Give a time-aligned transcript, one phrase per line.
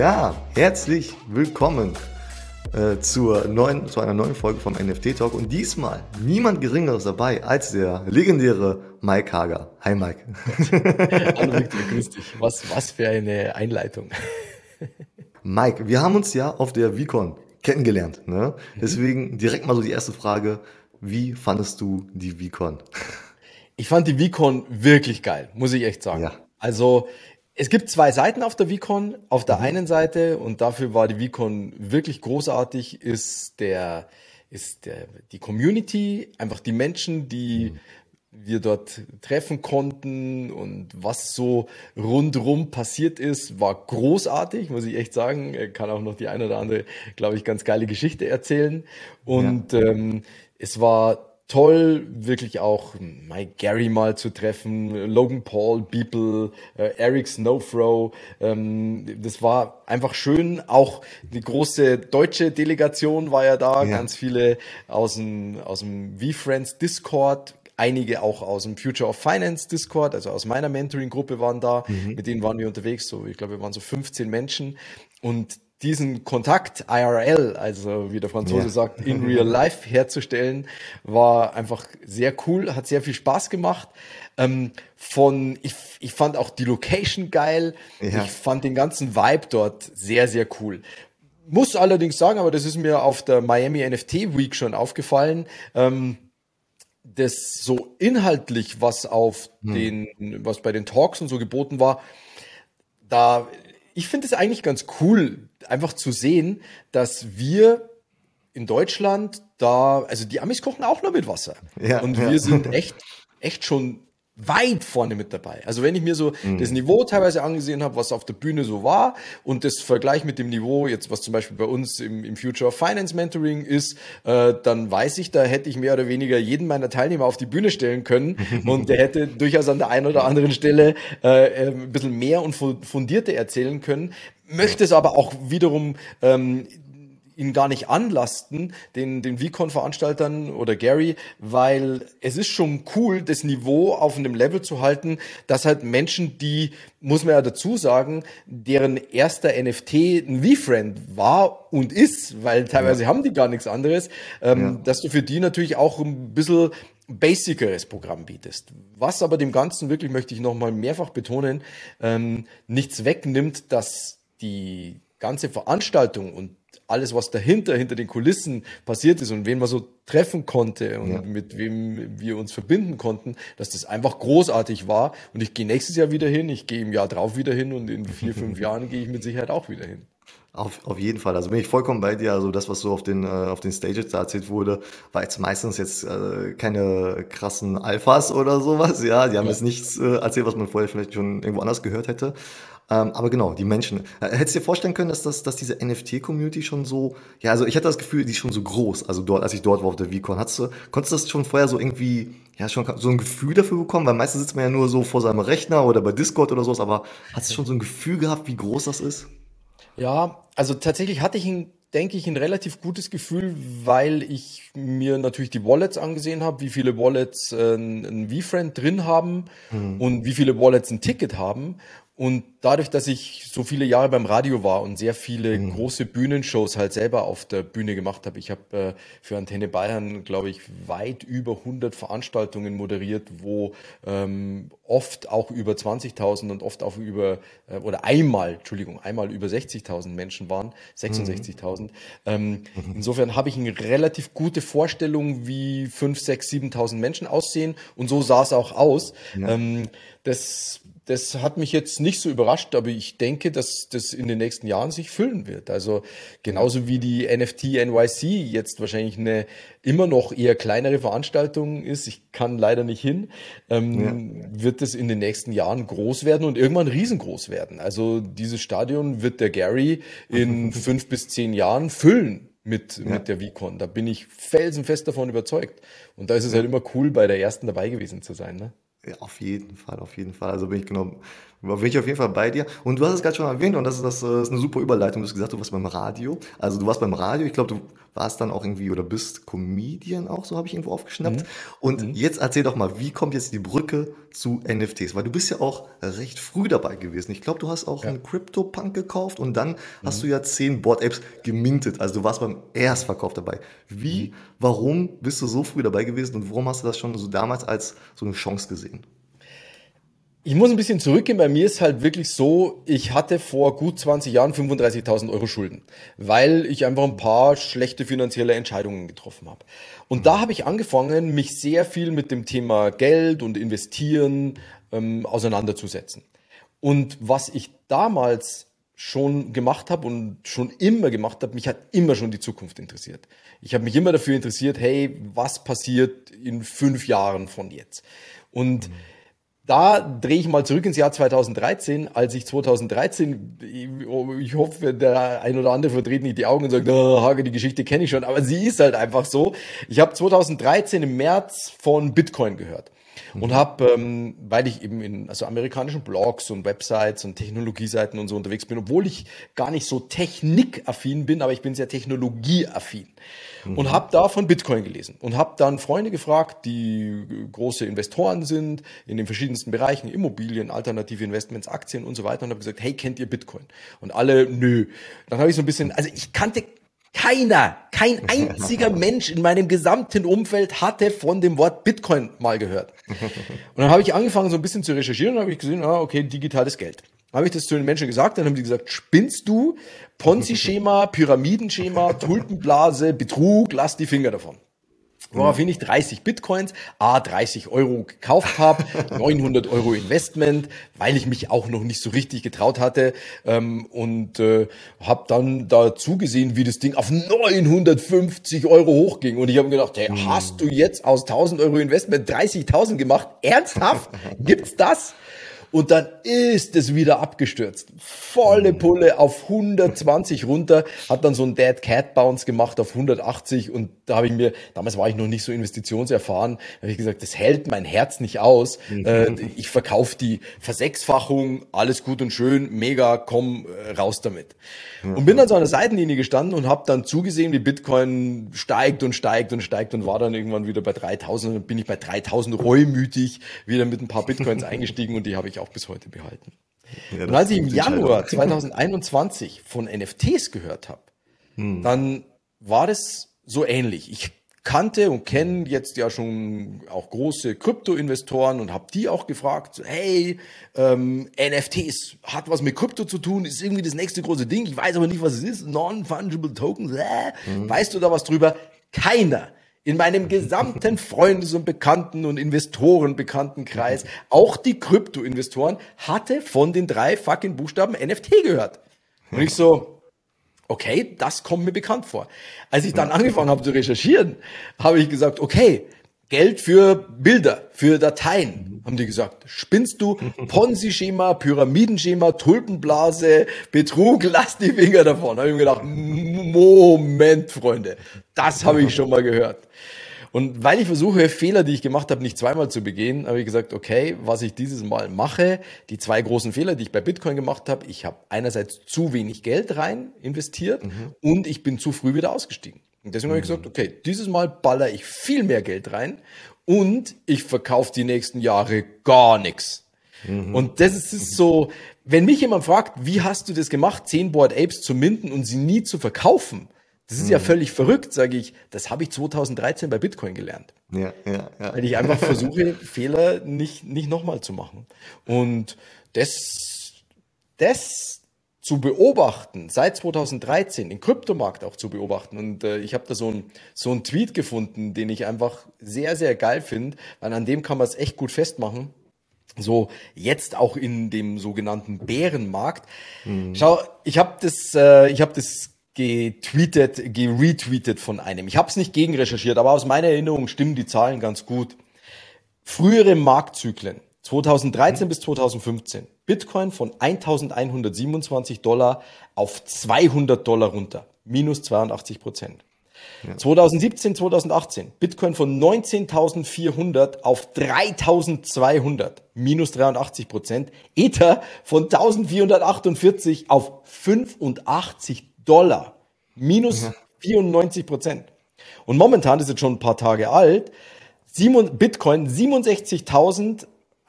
[0.00, 1.92] Ja, herzlich willkommen
[2.72, 7.44] äh, zur neuen, zu einer neuen Folge vom NFT Talk und diesmal niemand Geringeres dabei
[7.44, 9.76] als der legendäre Mike Hager.
[9.82, 10.24] Hi Mike.
[11.36, 12.24] Hallo Victor, grüß dich.
[12.38, 14.08] Was, was für eine Einleitung.
[15.42, 18.26] Mike, wir haben uns ja auf der VCon kennengelernt.
[18.26, 18.54] Ne?
[18.76, 18.80] Mhm.
[18.80, 20.60] Deswegen direkt mal so die erste Frage.
[21.02, 22.78] Wie fandest du die VCon?
[23.76, 26.22] Ich fand die VCon wirklich geil, muss ich echt sagen.
[26.22, 26.32] Ja.
[26.60, 27.08] Also
[27.60, 29.18] es gibt zwei Seiten auf der VCon.
[29.28, 29.64] Auf der mhm.
[29.64, 34.08] einen Seite, und dafür war die VCon wirklich großartig, ist der,
[34.48, 37.78] ist der, die Community, einfach die Menschen, die mhm.
[38.46, 41.66] wir dort treffen konnten und was so
[41.98, 45.52] rundrum passiert ist, war großartig, muss ich echt sagen.
[45.52, 46.86] Er kann auch noch die eine oder andere,
[47.16, 48.84] glaube ich, ganz geile Geschichte erzählen.
[49.26, 49.80] Und ja.
[49.80, 50.22] ähm,
[50.58, 57.26] es war toll, wirklich auch Mike Gary mal zu treffen, Logan Paul, Beeple, äh, Eric
[57.26, 58.14] Snowthrow.
[58.40, 60.62] Ähm, das war einfach schön.
[60.68, 63.90] Auch die große deutsche Delegation war ja da, ja.
[63.90, 69.66] ganz viele aus dem, aus dem V-Friends Discord, einige auch aus dem Future of Finance
[69.66, 72.14] Discord, also aus meiner Mentoring-Gruppe waren da, mhm.
[72.14, 74.78] mit denen waren wir unterwegs, so ich glaube, wir waren so 15 Menschen
[75.20, 78.68] und diesen Kontakt IRL, also wie der Franzose ja.
[78.68, 80.66] sagt, in real life herzustellen,
[81.04, 83.88] war einfach sehr cool, hat sehr viel Spaß gemacht.
[84.36, 87.74] Ähm, von, ich, ich fand auch die Location geil.
[88.00, 88.24] Ja.
[88.24, 90.82] Ich fand den ganzen Vibe dort sehr, sehr cool.
[91.48, 95.46] Muss allerdings sagen, aber das ist mir auf der Miami NFT Week schon aufgefallen.
[95.74, 96.18] Ähm,
[97.02, 99.74] das so inhaltlich, was auf hm.
[99.74, 102.02] den, was bei den Talks und so geboten war,
[103.08, 103.48] da
[103.94, 107.90] ich finde es eigentlich ganz cool, einfach zu sehen, dass wir
[108.52, 111.54] in Deutschland da, also die Amis kochen auch nur mit Wasser.
[111.80, 112.38] Ja, und wir ja.
[112.38, 112.96] sind echt,
[113.40, 114.00] echt schon
[114.46, 115.62] weit vorne mit dabei.
[115.66, 116.58] Also wenn ich mir so mhm.
[116.58, 120.38] das Niveau teilweise angesehen habe, was auf der Bühne so war und das Vergleich mit
[120.38, 123.98] dem Niveau jetzt, was zum Beispiel bei uns im, im Future of Finance Mentoring ist,
[124.24, 127.46] äh, dann weiß ich, da hätte ich mehr oder weniger jeden meiner Teilnehmer auf die
[127.46, 128.36] Bühne stellen können
[128.66, 132.42] und der hätte durchaus an der einen oder anderen Stelle äh, äh ein bisschen mehr
[132.42, 134.14] und fundierter erzählen können
[134.50, 136.66] möchte es aber auch wiederum ähm,
[137.40, 143.44] ihn gar nicht anlasten, den, den VCon-Veranstaltern oder Gary, weil es ist schon cool, das
[143.44, 148.24] Niveau auf einem Level zu halten, dass halt Menschen, die, muss man ja dazu sagen,
[148.44, 149.94] deren erster NFT
[150.28, 153.08] ein V-Friend war und ist, weil teilweise ja.
[153.08, 154.10] haben die gar nichts anderes,
[154.42, 154.80] ähm, ja.
[154.84, 156.70] dass du für die natürlich auch ein bisschen
[157.08, 158.68] basiceres Programm bietest.
[158.96, 161.62] Was aber dem Ganzen wirklich, möchte ich nochmal mehrfach betonen,
[162.00, 166.56] ähm, nichts wegnimmt, dass die ganze Veranstaltung und
[166.86, 171.12] alles, was dahinter, hinter den Kulissen passiert ist und wen man so treffen konnte und
[171.12, 171.22] ja.
[171.22, 175.12] mit wem wir uns verbinden konnten, dass das einfach großartig war.
[175.32, 177.88] Und ich gehe nächstes Jahr wieder hin, ich gehe im Jahr drauf wieder hin und
[177.90, 180.02] in vier, fünf Jahren gehe ich mit Sicherheit auch wieder hin.
[180.52, 181.36] Auf, auf jeden Fall.
[181.36, 182.32] Also bin ich vollkommen bei dir.
[182.32, 184.80] Also das, was so auf den, äh, auf den Stages da erzählt wurde,
[185.12, 189.00] war jetzt meistens jetzt äh, keine krassen Alphas oder sowas.
[189.04, 189.52] Ja, die haben ja.
[189.52, 192.34] jetzt nichts äh, erzählt, was man vorher vielleicht schon irgendwo anders gehört hätte.
[192.90, 194.00] Ähm, aber genau, die Menschen.
[194.20, 197.64] Äh, hättest du dir vorstellen können, dass, das, dass diese NFT-Community schon so, ja, also
[197.64, 199.88] ich hatte das Gefühl, die ist schon so groß, also dort, als ich dort war
[199.88, 200.38] auf der VCon.
[200.38, 203.78] Hattest du, konntest du das schon vorher so irgendwie, ja, schon so ein Gefühl dafür
[203.78, 204.06] bekommen?
[204.06, 206.80] Weil meistens sitzt man ja nur so vor seinem Rechner oder bei Discord oder sowas,
[206.80, 209.28] aber hast du schon so ein Gefühl gehabt, wie groß das ist?
[209.96, 215.18] Ja, also tatsächlich hatte ich ein denke ich, ein relativ gutes Gefühl, weil ich mir
[215.18, 220.00] natürlich die Wallets angesehen habe, wie viele Wallets äh, ein V-Friend drin haben mhm.
[220.00, 221.78] und wie viele Wallets ein Ticket haben.
[222.20, 225.72] Und dadurch, dass ich so viele Jahre beim Radio war und sehr viele mhm.
[225.72, 228.92] große Bühnenshows halt selber auf der Bühne gemacht habe, ich habe äh,
[229.22, 233.72] für Antenne Bayern, glaube ich, weit über 100 Veranstaltungen moderiert, wo
[234.06, 237.38] ähm, oft auch über 20.000 und oft auch über,
[237.68, 241.80] äh, oder einmal, Entschuldigung, einmal über 60.000 Menschen waren, 66.000.
[241.80, 241.88] Mhm.
[242.26, 242.96] Ähm, mhm.
[242.96, 248.20] Insofern habe ich eine relativ gute Vorstellung, wie 5, 6, 7.000 Menschen aussehen und so
[248.20, 249.14] sah es auch aus.
[249.38, 249.48] Ja.
[249.48, 249.88] Ähm,
[250.22, 254.38] das das hat mich jetzt nicht so überrascht, aber ich denke, dass das in den
[254.38, 255.68] nächsten Jahren sich füllen wird.
[255.68, 256.02] Also
[256.44, 259.46] genauso wie die NFT NYC jetzt wahrscheinlich eine
[259.82, 263.30] immer noch eher kleinere Veranstaltung ist, ich kann leider nicht hin,
[263.68, 264.62] ähm, ja.
[264.62, 267.80] wird es in den nächsten Jahren groß werden und irgendwann riesengroß werden.
[267.80, 273.04] Also dieses Stadion wird der Gary in fünf bis zehn Jahren füllen mit, ja.
[273.04, 273.78] mit der VCon.
[273.78, 275.80] Da bin ich felsenfest davon überzeugt.
[276.14, 278.54] Und da ist es halt immer cool, bei der ersten dabei gewesen zu sein.
[278.54, 278.72] Ne?
[279.06, 280.50] Ja, auf jeden Fall, auf jeden Fall.
[280.50, 281.20] Also bin ich genau,
[281.62, 282.66] bin ich auf jeden Fall bei dir.
[282.84, 285.22] Und du hast es gerade schon erwähnt und das ist, das ist eine super Überleitung.
[285.22, 286.38] Du hast gesagt, du warst beim Radio.
[286.58, 287.46] Also du warst beim Radio.
[287.46, 287.80] Ich glaube, du
[288.14, 291.40] warst dann auch irgendwie oder bist Comedian auch, so habe ich irgendwo aufgeschnappt.
[291.40, 291.46] Mhm.
[291.80, 292.14] Und mhm.
[292.14, 295.14] jetzt erzähl doch mal, wie kommt jetzt die Brücke zu NFTs?
[295.14, 297.32] Weil du bist ja auch recht früh dabei gewesen.
[297.32, 298.10] Ich glaube, du hast auch ja.
[298.10, 299.76] einen CryptoPunk gekauft und dann mhm.
[300.04, 302.00] hast du ja zehn Board-Apps gemintet.
[302.00, 303.60] Also du warst beim Erstverkauf dabei.
[303.88, 304.34] Wie, mhm.
[304.58, 307.64] warum bist du so früh dabei gewesen und warum hast du das schon so damals
[307.64, 309.04] als so eine Chance gesehen?
[310.42, 311.36] Ich muss ein bisschen zurückgehen.
[311.36, 315.82] Bei mir ist halt wirklich so, ich hatte vor gut 20 Jahren 35.000 Euro Schulden,
[316.16, 319.66] weil ich einfach ein paar schlechte finanzielle Entscheidungen getroffen habe.
[320.08, 324.54] Und da habe ich angefangen, mich sehr viel mit dem Thema Geld und Investieren
[324.92, 326.22] ähm, auseinanderzusetzen.
[326.80, 332.14] Und was ich damals schon gemacht habe und schon immer gemacht habe, mich hat immer
[332.14, 333.28] schon die Zukunft interessiert.
[333.60, 338.02] Ich habe mich immer dafür interessiert, hey, was passiert in fünf Jahren von jetzt?
[338.52, 338.94] Und mhm
[339.70, 343.58] da drehe ich mal zurück ins Jahr 2013, als ich 2013,
[344.40, 347.52] ich hoffe, der ein oder andere verdreht nicht die Augen und sagt, oh, Hage, die
[347.52, 349.54] Geschichte kenne ich schon, aber sie ist halt einfach so.
[349.88, 352.90] Ich habe 2013 im März von Bitcoin gehört
[353.34, 358.28] und habe, ähm, weil ich eben in also amerikanischen Blogs und Websites und Technologieseiten und
[358.28, 363.08] so unterwegs bin, obwohl ich gar nicht so technikaffin bin, aber ich bin sehr technologieaffin
[363.64, 363.78] mhm.
[363.78, 368.82] und habe da von Bitcoin gelesen und habe dann Freunde gefragt, die große Investoren sind
[369.06, 372.94] in den verschiedensten Bereichen, Immobilien, alternative Investments, Aktien und so weiter und habe gesagt, hey,
[372.94, 373.64] kennt ihr Bitcoin?
[374.00, 374.86] Und alle, nö.
[375.28, 376.64] Dann habe ich so ein bisschen, also ich kannte
[377.12, 382.92] keiner, kein einziger Mensch in meinem gesamten Umfeld hatte von dem Wort Bitcoin mal gehört.
[383.08, 386.00] Und dann habe ich angefangen, so ein bisschen zu recherchieren und habe ich gesehen, ah,
[386.00, 387.02] okay, digitales Geld.
[387.32, 389.76] Habe ich das zu den Menschen gesagt, dann haben die gesagt, spinnst du?
[390.18, 394.56] Ponzi-Schema, Pyramidenschema, Tulpenblase, Betrug, lass die Finger davon.
[395.32, 398.84] Woraufhin ich 30 Bitcoins, a 30 Euro gekauft habe,
[399.16, 403.12] 900 Euro Investment, weil ich mich auch noch nicht so richtig getraut hatte
[403.44, 404.66] ähm, und äh,
[404.98, 409.96] habe dann da zugesehen, wie das Ding auf 950 Euro hochging und ich habe gedacht,
[409.96, 410.28] hey, hm.
[410.28, 413.28] hast du jetzt aus 1000 Euro Investment 30.000 gemacht?
[413.42, 414.10] Ernsthaft?
[414.40, 415.14] Gibt's das?
[415.72, 417.88] Und dann ist es wieder abgestürzt.
[417.98, 423.70] Volle Pulle auf 120 runter, hat dann so ein Dead Cat Bounce gemacht auf 180
[423.70, 427.22] und da habe ich mir, damals war ich noch nicht so investitionserfahren, habe ich gesagt,
[427.22, 428.78] das hält mein Herz nicht aus.
[428.88, 429.06] Mhm.
[429.06, 429.26] Äh,
[429.56, 434.56] ich verkaufe die Versechsfachung, alles gut und schön, mega, komm äh, raus damit.
[435.02, 439.02] Und bin dann so an der Seitenlinie gestanden und habe dann zugesehen, wie Bitcoin steigt
[439.02, 441.86] und steigt und steigt und war dann irgendwann wieder bei 3000 und dann bin ich
[441.86, 445.88] bei 3000 reumütig wieder mit ein paar Bitcoins eingestiegen und die habe ich auch bis
[445.88, 446.52] heute behalten.
[447.16, 451.02] Ja, und als ich im Januar 2021 von NFTs gehört habe,
[451.54, 451.82] hm.
[451.82, 452.24] dann
[452.58, 454.10] war das so ähnlich.
[454.10, 459.80] Ich kannte und kenne jetzt ja schon auch große Krypto-Investoren und habe die auch gefragt,
[459.84, 460.38] hey,
[460.74, 464.76] ähm, NFTs hat was mit Krypto zu tun, ist irgendwie das nächste große Ding, ich
[464.76, 467.04] weiß aber nicht, was es ist, Non-Fungible Tokens, äh,
[467.46, 467.68] mhm.
[467.68, 468.54] weißt du da was drüber?
[468.92, 469.48] Keiner
[469.84, 477.16] in meinem gesamten Freundes- und Bekannten- und Investoren-Bekanntenkreis, auch die Krypto-Investoren, hatte von den drei
[477.16, 478.80] fucking Buchstaben NFT gehört.
[479.30, 480.02] Und ich so,
[480.68, 482.28] okay, das kommt mir bekannt vor.
[482.70, 484.36] Als ich dann angefangen habe zu recherchieren,
[484.78, 485.86] habe ich gesagt, okay,
[486.30, 489.42] Geld für Bilder, für Dateien, haben die gesagt.
[489.46, 490.14] Spinnst du?
[490.46, 495.36] Ponzi-Schema, Pyramidenschema, Tulpenblase, Betrug, lass die Finger davon.
[495.36, 497.96] Da habe ich mir gedacht, Moment, Freunde,
[498.32, 499.66] das habe ich schon mal gehört.
[500.30, 503.44] Und weil ich versuche, Fehler, die ich gemacht habe, nicht zweimal zu begehen, habe ich
[503.44, 505.58] gesagt, okay, was ich dieses Mal mache,
[505.90, 509.42] die zwei großen Fehler, die ich bei Bitcoin gemacht habe, ich habe einerseits zu wenig
[509.42, 511.16] Geld rein investiert mhm.
[511.20, 512.80] und ich bin zu früh wieder ausgestiegen.
[513.02, 513.36] Und deswegen mhm.
[513.36, 516.20] habe ich gesagt, okay, dieses Mal baller ich viel mehr Geld rein
[516.64, 519.86] und ich verkaufe die nächsten Jahre gar nichts.
[520.24, 520.54] Mhm.
[520.54, 521.70] Und das ist, ist so,
[522.04, 525.44] wenn mich jemand fragt, wie hast du das gemacht, zehn Board Apes zu minden und
[525.44, 526.68] sie nie zu verkaufen,
[527.08, 527.32] das ist mhm.
[527.32, 528.54] ja völlig verrückt, sage ich.
[528.70, 530.74] Das habe ich 2013 bei Bitcoin gelernt.
[530.92, 531.74] Ja, ja, ja.
[531.74, 534.86] Weil ich einfach versuche, Fehler nicht, nicht nochmal zu machen.
[535.26, 535.76] Und
[536.12, 537.02] das,
[537.56, 538.19] das
[538.60, 542.36] zu beobachten, seit 2013, den Kryptomarkt auch zu beobachten.
[542.36, 546.14] Und äh, ich habe da so ein so ein Tweet gefunden, den ich einfach sehr,
[546.14, 548.92] sehr geil finde, weil an dem kann man es echt gut festmachen.
[549.58, 552.86] So jetzt auch in dem sogenannten Bärenmarkt.
[553.24, 553.54] Mhm.
[553.54, 558.46] Schau, ich habe das, äh, ich habe das getweetet, geretweetet von einem.
[558.46, 561.76] Ich habe es nicht gegenrecherchiert, aber aus meiner Erinnerung stimmen die Zahlen ganz gut.
[562.62, 565.08] Frühere Marktzyklen 2013 mhm.
[565.08, 566.06] bis 2015.
[566.26, 569.02] Bitcoin von 1127 Dollar
[569.34, 571.06] auf 200 Dollar runter.
[571.24, 572.64] Minus 82 Prozent.
[573.26, 573.36] Ja.
[573.36, 574.92] 2017, 2018.
[574.98, 579.12] Bitcoin von 19.400 auf 3.200.
[579.34, 580.70] Minus 83 Prozent.
[580.94, 585.96] Ether von 1.448 auf 85 Dollar.
[586.34, 586.94] Minus mhm.
[587.20, 588.24] 94 Prozent.
[588.86, 590.70] Und momentan ist es schon ein paar Tage alt.
[591.78, 592.28] Bitcoin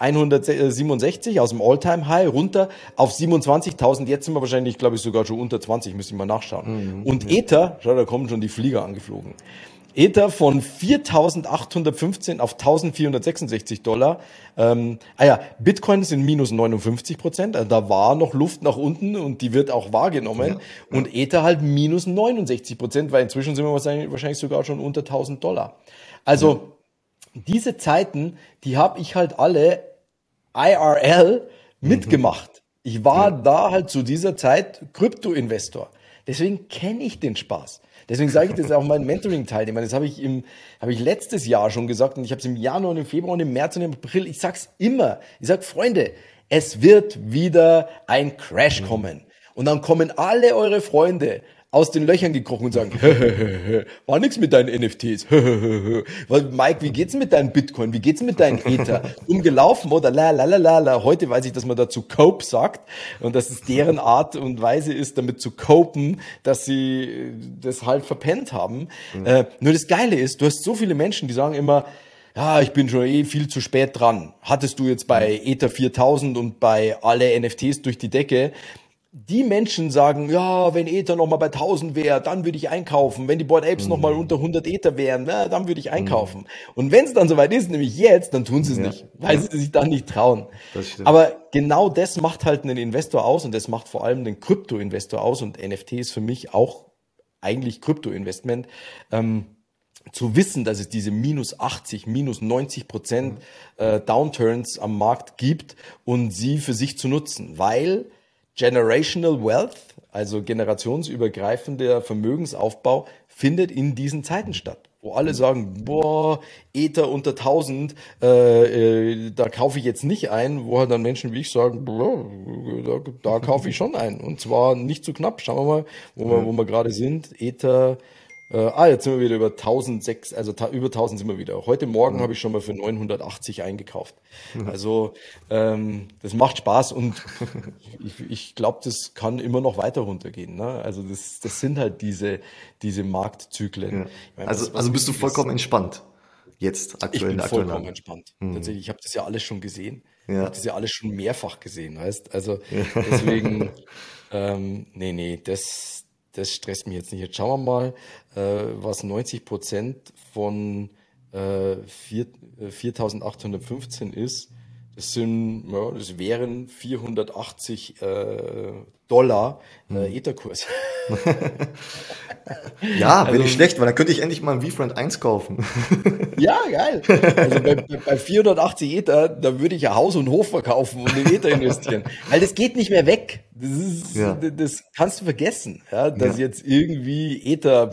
[0.01, 4.07] 67.167 aus dem Alltime high runter auf 27.000.
[4.07, 6.99] Jetzt sind wir wahrscheinlich, glaube ich, sogar schon unter 20, müssen wir mal nachschauen.
[6.99, 9.33] Mhm, Und Ether, schau, da kommen schon die Flieger angeflogen.
[9.93, 14.19] Ether von 4.815 auf 1.466 Dollar.
[14.57, 17.55] Ähm, ah ja, Bitcoin sind minus 59 Prozent.
[17.55, 20.59] Also da war noch Luft nach unten und die wird auch wahrgenommen.
[20.91, 20.97] Ja.
[20.97, 25.39] Und Ether halt minus 69 Prozent, weil inzwischen sind wir wahrscheinlich sogar schon unter 1.000
[25.39, 25.75] Dollar.
[26.23, 26.73] Also
[27.33, 27.41] ja.
[27.47, 29.90] diese Zeiten, die habe ich halt alle
[30.55, 31.47] IRL
[31.79, 32.51] mitgemacht.
[32.53, 32.61] Mhm.
[32.83, 33.37] Ich war ja.
[33.37, 35.89] da halt zu dieser Zeit Krypto-Investor.
[36.27, 37.81] Deswegen kenne ich den Spaß.
[38.09, 39.83] Deswegen sage ich das auch meinen Mentoring-Teilnehmern.
[39.83, 40.43] Das habe ich im,
[40.79, 43.33] habe ich letztes Jahr schon gesagt und ich habe es im Januar und im Februar
[43.33, 44.27] und im März und im April.
[44.27, 45.19] Ich sag's immer.
[45.39, 46.11] Ich sag, Freunde,
[46.49, 49.25] es wird wieder ein Crash kommen.
[49.53, 51.41] Und dann kommen alle eure Freunde
[51.73, 52.91] aus den Löchern gekrochen und sagen,
[54.05, 55.27] war nix mit deinen NFTs.
[55.29, 57.93] Mike, wie geht's mit deinen Bitcoin?
[57.93, 59.03] Wie geht's mit deinen Ether?
[59.27, 61.03] Umgelaufen oder la la la la la.
[61.03, 62.81] Heute weiß ich, dass man dazu Cope sagt
[63.21, 68.05] und dass es deren Art und Weise ist, damit zu copen, dass sie das halt
[68.05, 68.89] verpennt haben.
[69.13, 69.25] Mhm.
[69.25, 71.85] Äh, nur das Geile ist, du hast so viele Menschen, die sagen immer,
[72.35, 74.33] ja, ich bin schon eh viel zu spät dran.
[74.41, 78.53] Hattest du jetzt bei Ether 4000 und bei alle NFTs durch die Decke,
[79.13, 83.27] die Menschen sagen, ja, wenn Ether nochmal bei 1000 wäre, dann würde ich einkaufen.
[83.27, 83.89] Wenn die Board Apes mhm.
[83.89, 85.93] nochmal unter 100 Ether wären, na, dann würde ich mhm.
[85.93, 86.41] einkaufen.
[86.41, 86.45] Mhm.
[86.75, 88.87] Und wenn es dann soweit ist, nämlich jetzt, dann tun sie es ja.
[88.87, 90.47] nicht, weil sie sich dann nicht trauen.
[91.03, 95.21] Aber genau das macht halt einen Investor aus und das macht vor allem den Krypto-Investor
[95.21, 96.85] aus und NFT ist für mich auch
[97.41, 98.67] eigentlich Krypto-Investment.
[99.11, 99.45] Ähm,
[100.13, 103.39] zu wissen, dass es diese minus 80, minus 90 Prozent
[103.77, 103.85] mhm.
[103.85, 105.75] äh, Downturns am Markt gibt
[106.05, 108.05] und sie für sich zu nutzen, weil
[108.55, 114.89] Generational Wealth, also generationsübergreifender Vermögensaufbau, findet in diesen Zeiten statt.
[115.01, 116.41] Wo alle sagen, boah,
[116.73, 121.33] Ether unter 1000, äh, äh, da kaufe ich jetzt nicht ein, wo halt dann Menschen
[121.33, 122.23] wie ich sagen, boah,
[122.85, 124.21] da, da kaufe ich schon ein.
[124.21, 125.41] Und zwar nicht zu knapp.
[125.41, 127.41] Schauen wir mal, wo wir, wo wir gerade sind.
[127.41, 127.97] Ether
[128.51, 131.65] äh, ah, jetzt sind wir wieder über 1006, also über 1000 sind wir wieder.
[131.65, 132.21] Heute Morgen mhm.
[132.21, 134.15] habe ich schon mal für 980 eingekauft.
[134.53, 134.67] Mhm.
[134.67, 135.13] Also
[135.49, 137.23] ähm, das macht Spaß und
[137.99, 140.55] ich, ich glaube, das kann immer noch weiter runtergehen.
[140.55, 140.67] Ne?
[140.83, 142.39] Also das, das sind halt diese,
[142.81, 143.99] diese Marktzyklen.
[143.99, 144.05] Ja.
[144.35, 146.03] Meine, also, also bist du vollkommen ist, entspannt
[146.59, 147.31] jetzt aktuell?
[147.31, 148.33] Ich bin vollkommen entspannt.
[148.39, 148.53] Mhm.
[148.53, 150.03] Tatsächlich, ich habe das ja alles schon gesehen.
[150.27, 150.33] Ja.
[150.33, 152.33] Ich habe das ja alles schon mehrfach gesehen, weißt?
[152.33, 152.59] Also
[152.95, 153.69] deswegen,
[154.31, 157.21] ähm, nee, nee, das das stresst mich jetzt nicht.
[157.21, 157.93] Jetzt schauen wir mal,
[158.35, 160.89] äh, was 90 Prozent von
[161.31, 164.50] äh, 4.815 äh, ist.
[165.01, 168.05] Das sind, ja, das wären 480 äh,
[169.07, 170.15] Dollar äh, hm.
[170.15, 170.67] Etherkurs.
[172.99, 175.65] ja, also, wäre nicht schlecht, weil dann könnte ich endlich mal ein VFriend 1 kaufen.
[176.37, 177.01] ja, geil.
[177.35, 181.33] Also bei, bei 480 Ether, da würde ich ja Haus und Hof verkaufen und in
[181.33, 182.03] Ether investieren.
[182.29, 183.45] weil das geht nicht mehr weg.
[183.55, 184.35] Das, ist, ja.
[184.35, 186.45] das kannst du vergessen, ja, dass ja.
[186.45, 187.89] jetzt irgendwie Ether.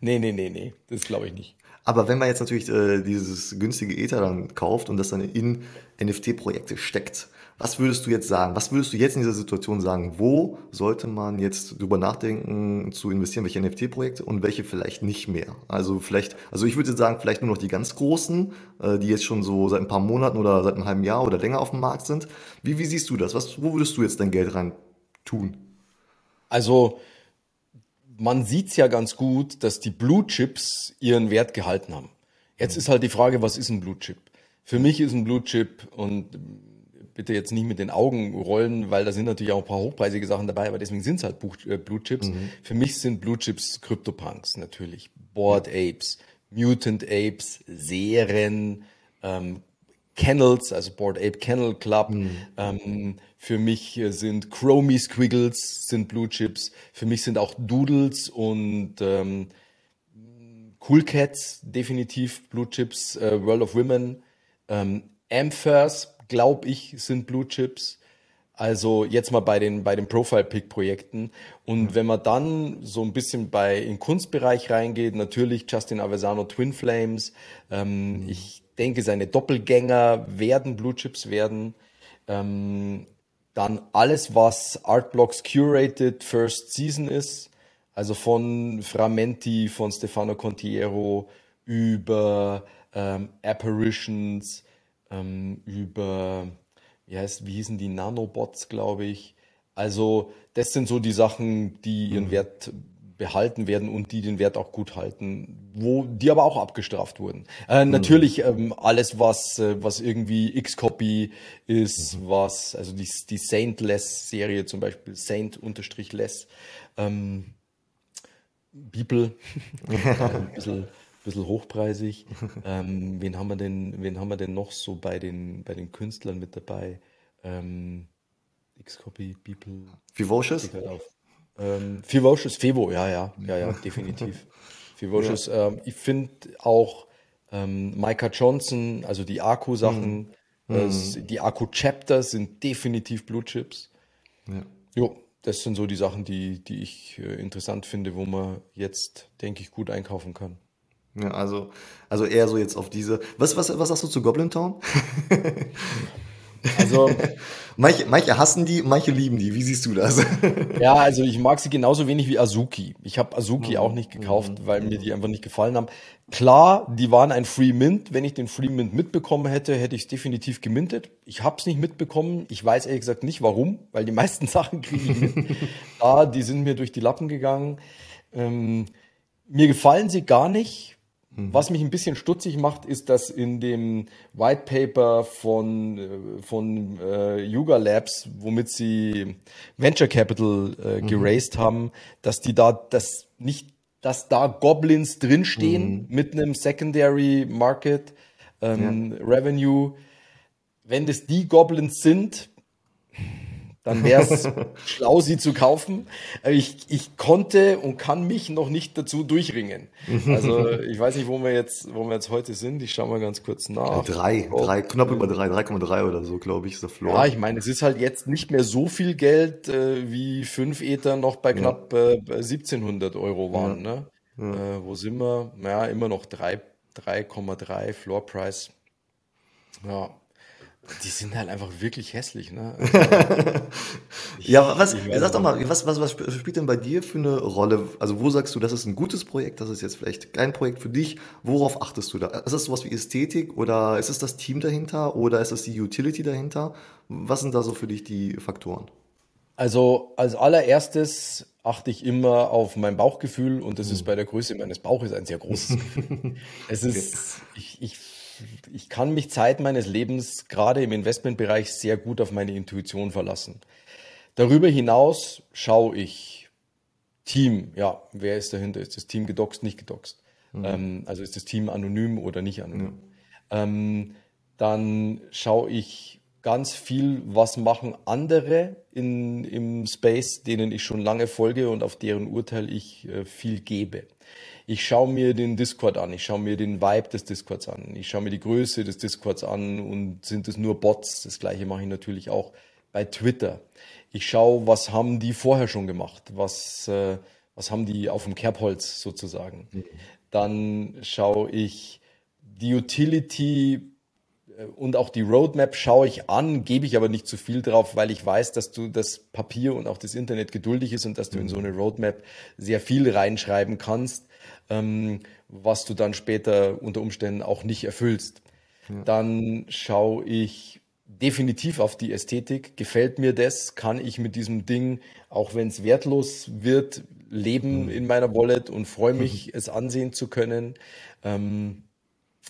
[0.00, 1.56] Nee, nee, nee, nee, das glaube ich nicht.
[1.90, 5.62] Aber wenn man jetzt natürlich äh, dieses günstige Ether dann kauft und das dann in
[6.00, 7.26] NFT-Projekte steckt,
[7.58, 8.54] was würdest du jetzt sagen?
[8.54, 10.14] Was würdest du jetzt in dieser Situation sagen?
[10.18, 15.56] Wo sollte man jetzt drüber nachdenken, zu investieren, welche NFT-Projekte und welche vielleicht nicht mehr?
[15.66, 19.24] Also vielleicht, also ich würde sagen, vielleicht nur noch die ganz großen, äh, die jetzt
[19.24, 21.80] schon so seit ein paar Monaten oder seit einem halben Jahr oder länger auf dem
[21.80, 22.28] Markt sind.
[22.62, 23.34] Wie, wie siehst du das?
[23.34, 24.74] Was, wo würdest du jetzt dein Geld rein
[25.24, 25.56] tun?
[26.48, 27.00] Also
[28.20, 32.10] man sieht es ja ganz gut, dass die Blue Chips ihren Wert gehalten haben.
[32.58, 34.18] Jetzt ist halt die Frage, was ist ein Blue Chip?
[34.62, 36.38] Für mich ist ein Blue Chip und
[37.14, 40.26] bitte jetzt nicht mit den Augen rollen, weil da sind natürlich auch ein paar hochpreisige
[40.26, 41.36] Sachen dabei, aber deswegen sind es halt
[41.66, 42.28] äh, Blue Chips.
[42.28, 42.50] Mhm.
[42.62, 46.18] Für mich sind Blue Chips CryptoPunks natürlich, Board Apes,
[46.50, 48.84] Mutant Apes, Seren,
[49.22, 49.62] ähm,
[50.14, 52.10] Kennels, also Board Ape Kennel Club.
[52.10, 52.30] Mhm.
[52.58, 56.72] Ähm, für mich sind Chromie Squiggles, sind Blue Chips.
[56.92, 59.48] Für mich sind auch Doodles und ähm,
[60.86, 63.16] Cool Cats definitiv Blue Chips.
[63.16, 64.22] Äh, World of Women.
[64.68, 67.98] Ähm, Amphers, glaube ich, sind Blue Chips.
[68.52, 71.30] Also jetzt mal bei den, bei den Profile-Pick-Projekten.
[71.64, 76.74] Und wenn man dann so ein bisschen bei in Kunstbereich reingeht, natürlich Justin Aversano Twin
[76.74, 77.32] Flames.
[77.70, 78.28] Ähm, mhm.
[78.28, 81.74] Ich denke, seine Doppelgänger werden Blue Chips werden.
[82.28, 83.06] Ähm,
[83.54, 87.50] dann alles, was Artblocks Curated First Season ist,
[87.94, 91.28] also von Framenti, von Stefano Contiero
[91.64, 92.64] über
[92.94, 94.64] ähm, Apparitions,
[95.10, 96.46] ähm, über,
[97.06, 99.34] wie heißt, wie hießen die Nanobots, glaube ich.
[99.74, 102.30] Also das sind so die Sachen, die ihren mhm.
[102.30, 102.72] Wert
[103.20, 107.44] behalten werden und die den Wert auch gut halten, wo die aber auch abgestraft wurden.
[107.68, 107.90] Äh, mhm.
[107.90, 111.30] Natürlich ähm, alles, was, äh, was irgendwie X-Copy
[111.66, 112.30] ist, mhm.
[112.30, 116.48] was, also die, die Saint-Less-Serie zum Beispiel, Saint-Less,
[116.96, 117.52] ähm,
[118.72, 119.36] Bibel,
[119.86, 120.88] ein bisschen,
[121.22, 122.24] bisschen hochpreisig.
[122.64, 125.92] Ähm, wen, haben wir denn, wen haben wir denn noch so bei den, bei den
[125.92, 127.00] Künstlern mit dabei?
[127.44, 128.06] Ähm,
[128.78, 129.88] X-Copy, Bibel.
[130.14, 130.70] Vivocious?
[131.58, 134.46] Ähm, Vivocious, Fevo, ja, ja, ja, ja, definitiv.
[134.98, 135.68] Vivocious, ja.
[135.68, 137.06] ähm, ich finde auch
[137.52, 140.34] ähm, Micah Johnson, also die Akku-Sachen,
[140.68, 140.74] mhm.
[140.74, 143.90] äh, die Akku-Chapters sind definitiv Blue Chips.
[144.46, 144.62] Ja.
[144.94, 149.28] Jo, das sind so die Sachen, die, die ich äh, interessant finde, wo man jetzt,
[149.40, 150.58] denke ich, gut einkaufen kann.
[151.14, 151.70] Ja, also,
[152.08, 153.20] also eher so jetzt auf diese.
[153.36, 154.80] Was, was, was sagst du zu Goblin Town?
[156.78, 157.10] Also
[157.76, 159.54] manche, manche hassen die, manche lieben die.
[159.54, 160.20] Wie siehst du das?
[160.80, 162.94] ja, also ich mag sie genauso wenig wie Azuki.
[163.02, 163.76] Ich habe Azuki mhm.
[163.78, 164.66] auch nicht gekauft, mhm.
[164.66, 165.86] weil mir die einfach nicht gefallen haben.
[166.30, 168.12] Klar, die waren ein Free Mint.
[168.12, 171.10] Wenn ich den Free Mint mitbekommen hätte, hätte ich es definitiv gemintet.
[171.24, 172.46] Ich habe es nicht mitbekommen.
[172.48, 175.56] Ich weiß ehrlich gesagt nicht warum, weil die meisten Sachen kriege ich mit.
[176.00, 177.78] da, die sind mir durch die Lappen gegangen.
[178.32, 178.86] Ähm,
[179.48, 180.99] mir gefallen sie gar nicht Mhm.
[181.36, 186.98] Was mich ein bisschen stutzig macht, ist, dass in dem White Paper von, äh, von
[187.00, 189.36] äh, Yuga Labs, womit sie
[189.76, 191.06] Venture Capital äh, mhm.
[191.06, 191.60] geraced mhm.
[191.60, 193.68] haben, dass die da das nicht,
[194.00, 196.14] dass da Goblins drinstehen mhm.
[196.14, 198.12] mit einem Secondary Market
[198.60, 199.24] ähm, ja.
[199.24, 199.94] Revenue.
[200.82, 202.50] Wenn das die Goblins sind,
[203.82, 204.46] dann wäre es
[204.84, 206.06] schlau, sie zu kaufen.
[206.42, 209.88] Äh, ich, ich konnte und kann mich noch nicht dazu durchringen.
[210.30, 212.82] Also ich weiß nicht, wo wir jetzt, wo wir jetzt heute sind.
[212.82, 214.04] Ich schaue mal ganz kurz nach.
[214.04, 214.64] Drei, oh.
[214.64, 217.14] drei, knapp über drei, 3,3 oder so, glaube ich, ist der Floor.
[217.14, 220.82] Ja, ich meine, es ist halt jetzt nicht mehr so viel Geld, äh, wie fünf
[220.82, 222.12] Ether noch bei knapp ja.
[222.12, 223.84] äh, 1700 Euro waren.
[223.84, 223.94] Ja.
[223.94, 224.06] Ne?
[224.38, 224.76] Ja.
[224.76, 225.52] Äh, wo sind wir?
[225.62, 228.70] Ja, immer noch 3,3 Floor Price.
[229.86, 230.10] Ja,
[231.04, 232.76] die sind halt einfach wirklich hässlich, ne?
[234.38, 237.38] ich, ja, was, sag doch mal, was, was, was spielt denn bei dir für eine
[237.38, 237.88] Rolle?
[237.98, 240.80] Also, wo sagst du, das ist ein gutes Projekt, das ist jetzt vielleicht kein Projekt
[240.80, 241.18] für dich?
[241.42, 242.26] Worauf achtest du da?
[242.28, 245.80] Ist das sowas wie Ästhetik oder ist es das Team dahinter oder ist es die
[245.80, 246.74] Utility dahinter?
[247.08, 248.90] Was sind da so für dich die Faktoren?
[249.56, 254.06] Also, als allererstes achte ich immer auf mein Bauchgefühl und das ist hm.
[254.06, 256.36] bei der Größe meines Bauches ein sehr großes Gefühl.
[256.68, 257.98] es ist, ich, ich
[258.72, 263.60] ich kann mich Zeit meines Lebens gerade im Investmentbereich sehr gut auf meine Intuition verlassen.
[264.34, 266.48] Darüber hinaus schaue ich
[267.24, 268.80] Team, ja, wer ist dahinter?
[268.80, 270.22] Ist das Team gedoxt, nicht gedoxt?
[270.52, 270.64] Mhm.
[270.64, 272.98] Ähm, also ist das Team anonym oder nicht anonym?
[273.52, 273.62] Ja.
[273.62, 274.14] Ähm,
[274.56, 281.26] dann schaue ich ganz viel, was machen andere in, im Space, denen ich schon lange
[281.26, 284.04] folge und auf deren Urteil ich äh, viel gebe.
[284.70, 288.06] Ich schaue mir den Discord an, ich schaue mir den Vibe des Discords an, ich
[288.06, 291.24] schaue mir die Größe des Discords an und sind es nur Bots?
[291.24, 292.52] Das gleiche mache ich natürlich auch
[292.92, 293.60] bei Twitter.
[294.12, 297.18] Ich schaue, was haben die vorher schon gemacht, was, äh,
[297.56, 299.66] was haben die auf dem Kerbholz sozusagen.
[299.72, 299.84] Mhm.
[300.30, 302.00] Dann schaue ich
[302.40, 303.80] die Utility
[304.56, 307.96] äh, und auch die Roadmap schaue ich an, gebe ich aber nicht zu viel drauf,
[307.96, 311.28] weil ich weiß, dass du das Papier und auch das Internet geduldig ist und dass
[311.28, 312.22] du in so eine Roadmap
[312.56, 314.29] sehr viel reinschreiben kannst
[314.70, 318.40] ähm, was du dann später unter Umständen auch nicht erfüllst.
[318.88, 319.02] Ja.
[319.04, 322.76] Dann schaue ich definitiv auf die Ästhetik.
[322.76, 323.74] Gefällt mir das?
[323.74, 327.90] Kann ich mit diesem Ding, auch wenn es wertlos wird, leben mhm.
[327.90, 329.52] in meiner Wallet und freue mich, mhm.
[329.54, 330.74] es ansehen zu können?
[331.22, 331.82] Ähm,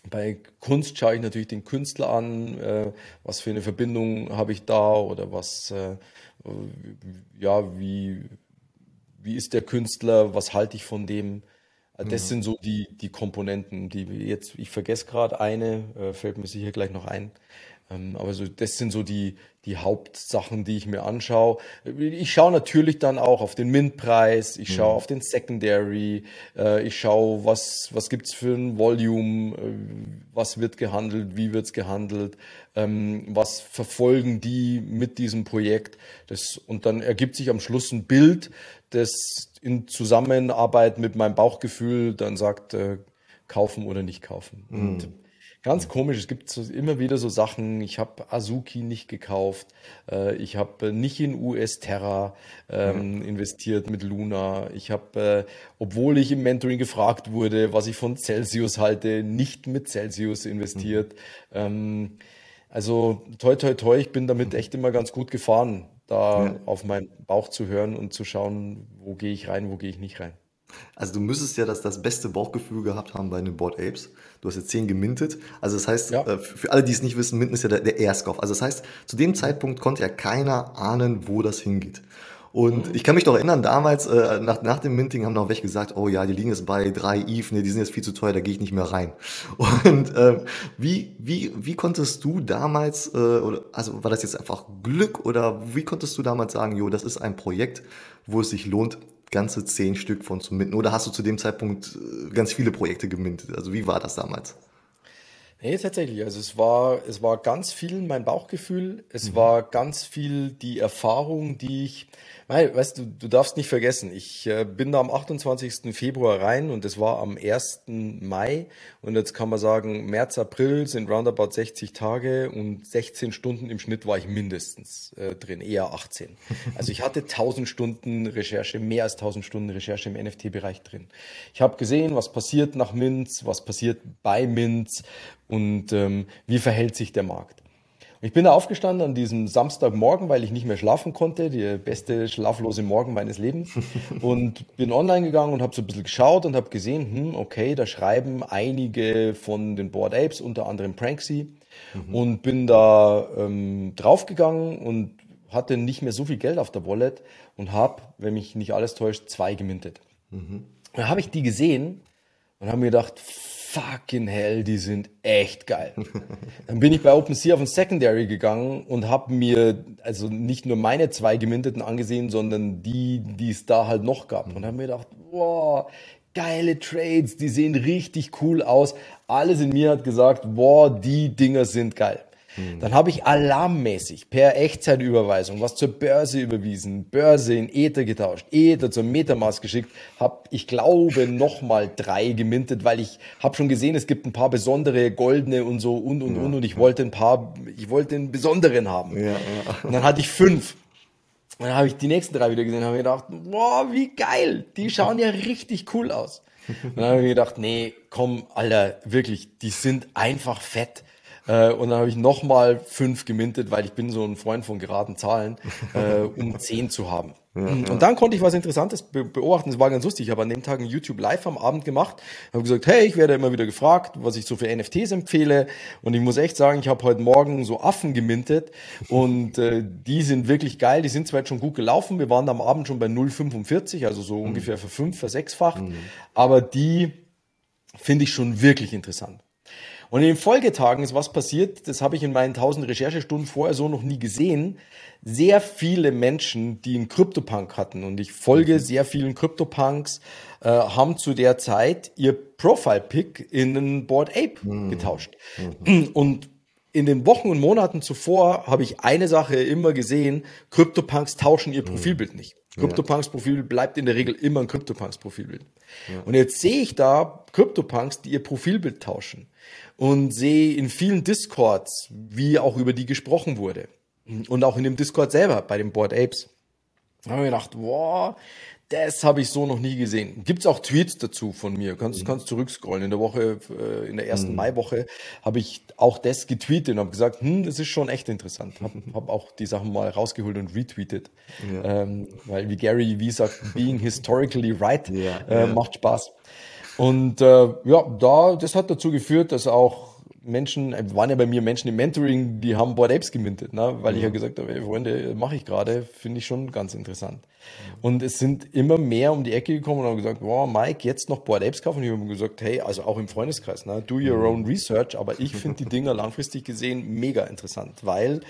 [0.09, 4.65] bei Kunst schaue ich natürlich den Künstler an, äh, was für eine Verbindung habe ich
[4.65, 5.97] da oder was, äh,
[7.39, 8.23] ja, wie,
[9.19, 11.43] wie ist der Künstler, was halte ich von dem?
[12.05, 12.29] Das mhm.
[12.29, 16.73] sind so die, die Komponenten, die jetzt, ich vergesse gerade eine, äh, fällt mir sicher
[16.73, 17.31] gleich noch ein.
[17.91, 21.59] Ähm, aber so, das sind so die, die Hauptsachen, die ich mir anschaue.
[21.85, 24.97] Ich schaue natürlich dann auch auf den Mint-Preis, ich schaue mhm.
[24.97, 26.25] auf den Secondary,
[26.57, 29.75] äh, ich schaue, was, was gibt's für ein Volume, äh,
[30.33, 32.39] was wird gehandelt, wie wird's gehandelt,
[32.75, 35.99] ähm, was verfolgen die mit diesem Projekt.
[36.29, 38.51] Das, und dann ergibt sich am Schluss ein Bild,
[38.91, 39.11] das
[39.61, 42.99] in Zusammenarbeit mit meinem Bauchgefühl dann sagt, äh,
[43.47, 44.65] kaufen oder nicht kaufen.
[44.71, 45.21] Mhm.
[45.63, 49.67] Ganz komisch, es gibt so, immer wieder so Sachen, ich habe Azuki nicht gekauft,
[50.11, 52.35] äh, ich habe nicht in US Terra
[52.71, 53.23] ähm, mhm.
[53.23, 58.17] investiert mit Luna, ich habe, äh, obwohl ich im Mentoring gefragt wurde, was ich von
[58.17, 61.13] Celsius halte, nicht mit Celsius investiert.
[61.51, 61.57] Mhm.
[61.57, 62.19] Ähm,
[62.71, 66.61] also toi toi toi, ich bin damit echt immer ganz gut gefahren, da ja.
[66.65, 69.99] auf meinen Bauch zu hören und zu schauen, wo gehe ich rein, wo gehe ich
[69.99, 70.33] nicht rein.
[70.97, 74.11] Also du müsstest ja das, das beste Bauchgefühl gehabt haben bei den Board Apes.
[74.41, 75.39] Du hast jetzt 10 gemintet.
[75.61, 76.27] Also das heißt, ja.
[76.27, 78.41] Äh, für alle, die es nicht wissen, Minten ist ja der, der Erstkauf.
[78.41, 82.03] Also das heißt, zu dem Zeitpunkt konnte ja keiner ahnen, wo das hingeht.
[82.53, 85.63] Und ich kann mich doch erinnern, damals, äh, nach, nach dem Minting haben noch welche
[85.63, 88.13] gesagt, oh ja, die liegen jetzt bei drei ETH, nee, die sind jetzt viel zu
[88.13, 89.13] teuer, da gehe ich nicht mehr rein.
[89.85, 90.41] Und äh,
[90.77, 95.63] wie, wie, wie konntest du damals, äh, oder, also war das jetzt einfach Glück oder
[95.75, 97.83] wie konntest du damals sagen, jo, das ist ein Projekt,
[98.27, 98.99] wo es sich lohnt,
[99.31, 100.75] ganze zehn Stück von zu minten?
[100.75, 103.57] Oder hast du zu dem Zeitpunkt äh, ganz viele Projekte gemintet?
[103.57, 104.57] Also wie war das damals?
[105.63, 106.25] Nee, tatsächlich.
[106.25, 109.05] Also es war, es war ganz viel mein Bauchgefühl.
[109.11, 109.37] Es mhm.
[109.37, 112.09] war ganz viel die Erfahrung, die ich,
[112.49, 115.95] weil, weißt du, du darfst nicht vergessen, ich äh, bin da am 28.
[115.95, 117.83] Februar rein und es war am 1.
[117.87, 118.67] Mai
[119.03, 123.79] und jetzt kann man sagen, März, April sind roundabout 60 Tage und 16 Stunden im
[123.79, 126.37] Schnitt war ich mindestens äh, drin, eher 18.
[126.75, 131.09] Also ich hatte 1000 Stunden Recherche, mehr als 1000 Stunden Recherche im NFT-Bereich drin.
[131.53, 135.03] Ich habe gesehen, was passiert nach Minz, was passiert bei Minz
[135.51, 137.61] und ähm, wie verhält sich der Markt.
[138.23, 142.29] Ich bin da aufgestanden an diesem Samstagmorgen, weil ich nicht mehr schlafen konnte, der beste
[142.29, 143.71] schlaflose Morgen meines Lebens
[144.21, 147.75] und bin online gegangen und habe so ein bisschen geschaut und habe gesehen, hm, okay,
[147.75, 151.49] da schreiben einige von den Board Apes, unter anderem Pranksy
[151.95, 152.15] mhm.
[152.15, 155.13] und bin da ähm, draufgegangen und
[155.49, 157.23] hatte nicht mehr so viel Geld auf der Wallet
[157.57, 160.03] und habe, wenn mich nicht alles täuscht, zwei gemintet.
[160.31, 160.67] Mhm.
[160.93, 162.03] Dann habe ich die gesehen
[162.59, 163.19] und habe mir gedacht,
[163.73, 165.93] fucking hell, die sind echt geil.
[166.67, 170.77] Dann bin ich bei OpenSea auf ein Secondary gegangen und habe mir also nicht nur
[170.77, 174.55] meine zwei geminteten angesehen, sondern die, die es da halt noch gab.
[174.55, 175.89] Und habe mir gedacht, wow,
[176.35, 178.97] geile Trades, die sehen richtig cool aus.
[179.29, 182.25] Alles in mir hat gesagt, boah, die Dinger sind geil.
[182.81, 188.91] Dann habe ich alarmmäßig per Echtzeitüberweisung was zur Börse überwiesen, Börse in Ether getauscht, Ether
[188.91, 194.07] zum Metamask geschickt, habe ich glaube nochmal drei gemintet, weil ich habe schon gesehen, es
[194.07, 196.43] gibt ein paar besondere goldene und so und und ja.
[196.43, 199.17] und und ich wollte ein paar, ich wollte einen besonderen haben.
[199.17, 199.37] Ja, ja.
[199.83, 200.75] Und dann hatte ich fünf.
[201.59, 204.15] Und dann habe ich die nächsten drei wieder gesehen und habe mir gedacht, boah, wie
[204.15, 206.43] geil, die schauen ja richtig cool aus.
[206.83, 211.05] Und dann habe ich mir gedacht, nee, komm, Alter, wirklich, die sind einfach fett.
[211.51, 214.79] Äh, und dann habe ich nochmal fünf gemintet, weil ich bin so ein Freund von
[214.79, 215.57] geraden Zahlen,
[215.95, 217.35] äh, um zehn zu haben.
[217.57, 217.97] Ja, und ja.
[217.97, 219.71] dann konnte ich was Interessantes beobachten.
[219.71, 220.29] Es war ganz lustig.
[220.29, 222.23] Ich habe an dem Tag ein YouTube Live am Abend gemacht.
[222.53, 225.67] Habe gesagt, hey, ich werde immer wieder gefragt, was ich so für NFTs empfehle.
[226.03, 228.71] Und ich muss echt sagen, ich habe heute Morgen so Affen gemintet
[229.09, 231.03] und äh, die sind wirklich geil.
[231.03, 232.21] Die sind zwar jetzt schon gut gelaufen.
[232.21, 234.51] Wir waren am Abend schon bei 0,45, also so mhm.
[234.51, 235.83] ungefähr für fünf, versechsfacht.
[235.83, 235.97] Mhm.
[236.35, 237.11] Aber die
[237.97, 239.43] finde ich schon wirklich interessant.
[240.11, 243.75] Und in den Folgetagen ist was passiert, das habe ich in meinen 1000 Recherchestunden vorher
[243.75, 244.79] so noch nie gesehen.
[245.23, 248.79] Sehr viele Menschen, die einen Kryptopunk hatten, und ich folge mhm.
[248.81, 250.21] sehr vielen Kryptopunks,
[250.63, 254.91] äh, haben zu der Zeit ihr Profile-Pick in einen Board Ape mhm.
[254.91, 255.37] getauscht.
[255.87, 256.09] Mhm.
[256.15, 256.51] Und
[256.93, 261.83] in den Wochen und Monaten zuvor habe ich eine Sache immer gesehen, CryptoPunks tauschen ihr
[261.83, 261.87] mhm.
[261.87, 262.57] Profilbild nicht.
[262.77, 265.65] CryptoPunks Profilbild bleibt in der Regel immer ein CryptoPunks Profilbild.
[266.13, 266.23] Ja.
[266.25, 269.47] Und jetzt sehe ich da CryptoPunks, die ihr Profilbild tauschen
[270.01, 273.87] und sehe in vielen Discords, wie auch über die gesprochen wurde.
[274.49, 276.49] Und auch in dem Discord selber, bei den Board Apes.
[277.23, 278.35] Da habe ich gedacht, wow,
[278.89, 280.43] das habe ich so noch nie gesehen.
[280.45, 281.97] Gibt es auch Tweets dazu von mir?
[281.97, 282.25] Kannst, mhm.
[282.25, 283.05] kannst zurückscrollen.
[283.05, 284.57] In der Woche, äh, in der ersten mhm.
[284.57, 285.05] Maiwoche
[285.43, 288.81] habe ich auch das getweetet und habe gesagt, hm, das ist schon echt interessant.
[288.81, 291.31] Habe hab auch die Sachen mal rausgeholt und retweetet.
[291.75, 292.03] Ja.
[292.03, 295.67] Ähm, weil wie Gary wie sagt, being historically right ja, äh, ja.
[295.67, 296.33] macht Spaß.
[297.01, 301.47] Und äh, ja, da, das hat dazu geführt, dass auch Menschen, äh, waren ja bei
[301.47, 303.97] mir Menschen im Mentoring, die haben Board Apes gemintet, ne?
[304.03, 307.47] weil ich ja gesagt habe, ey, Freunde, mache ich gerade, finde ich schon ganz interessant.
[308.03, 311.31] Und es sind immer mehr um die Ecke gekommen und haben gesagt, wow, Mike, jetzt
[311.31, 312.01] noch Board Apes kaufen.
[312.01, 314.03] Und ich habe gesagt, hey, also auch im Freundeskreis, ne?
[314.07, 318.41] do your own research, aber ich finde die Dinger langfristig gesehen mega interessant, weil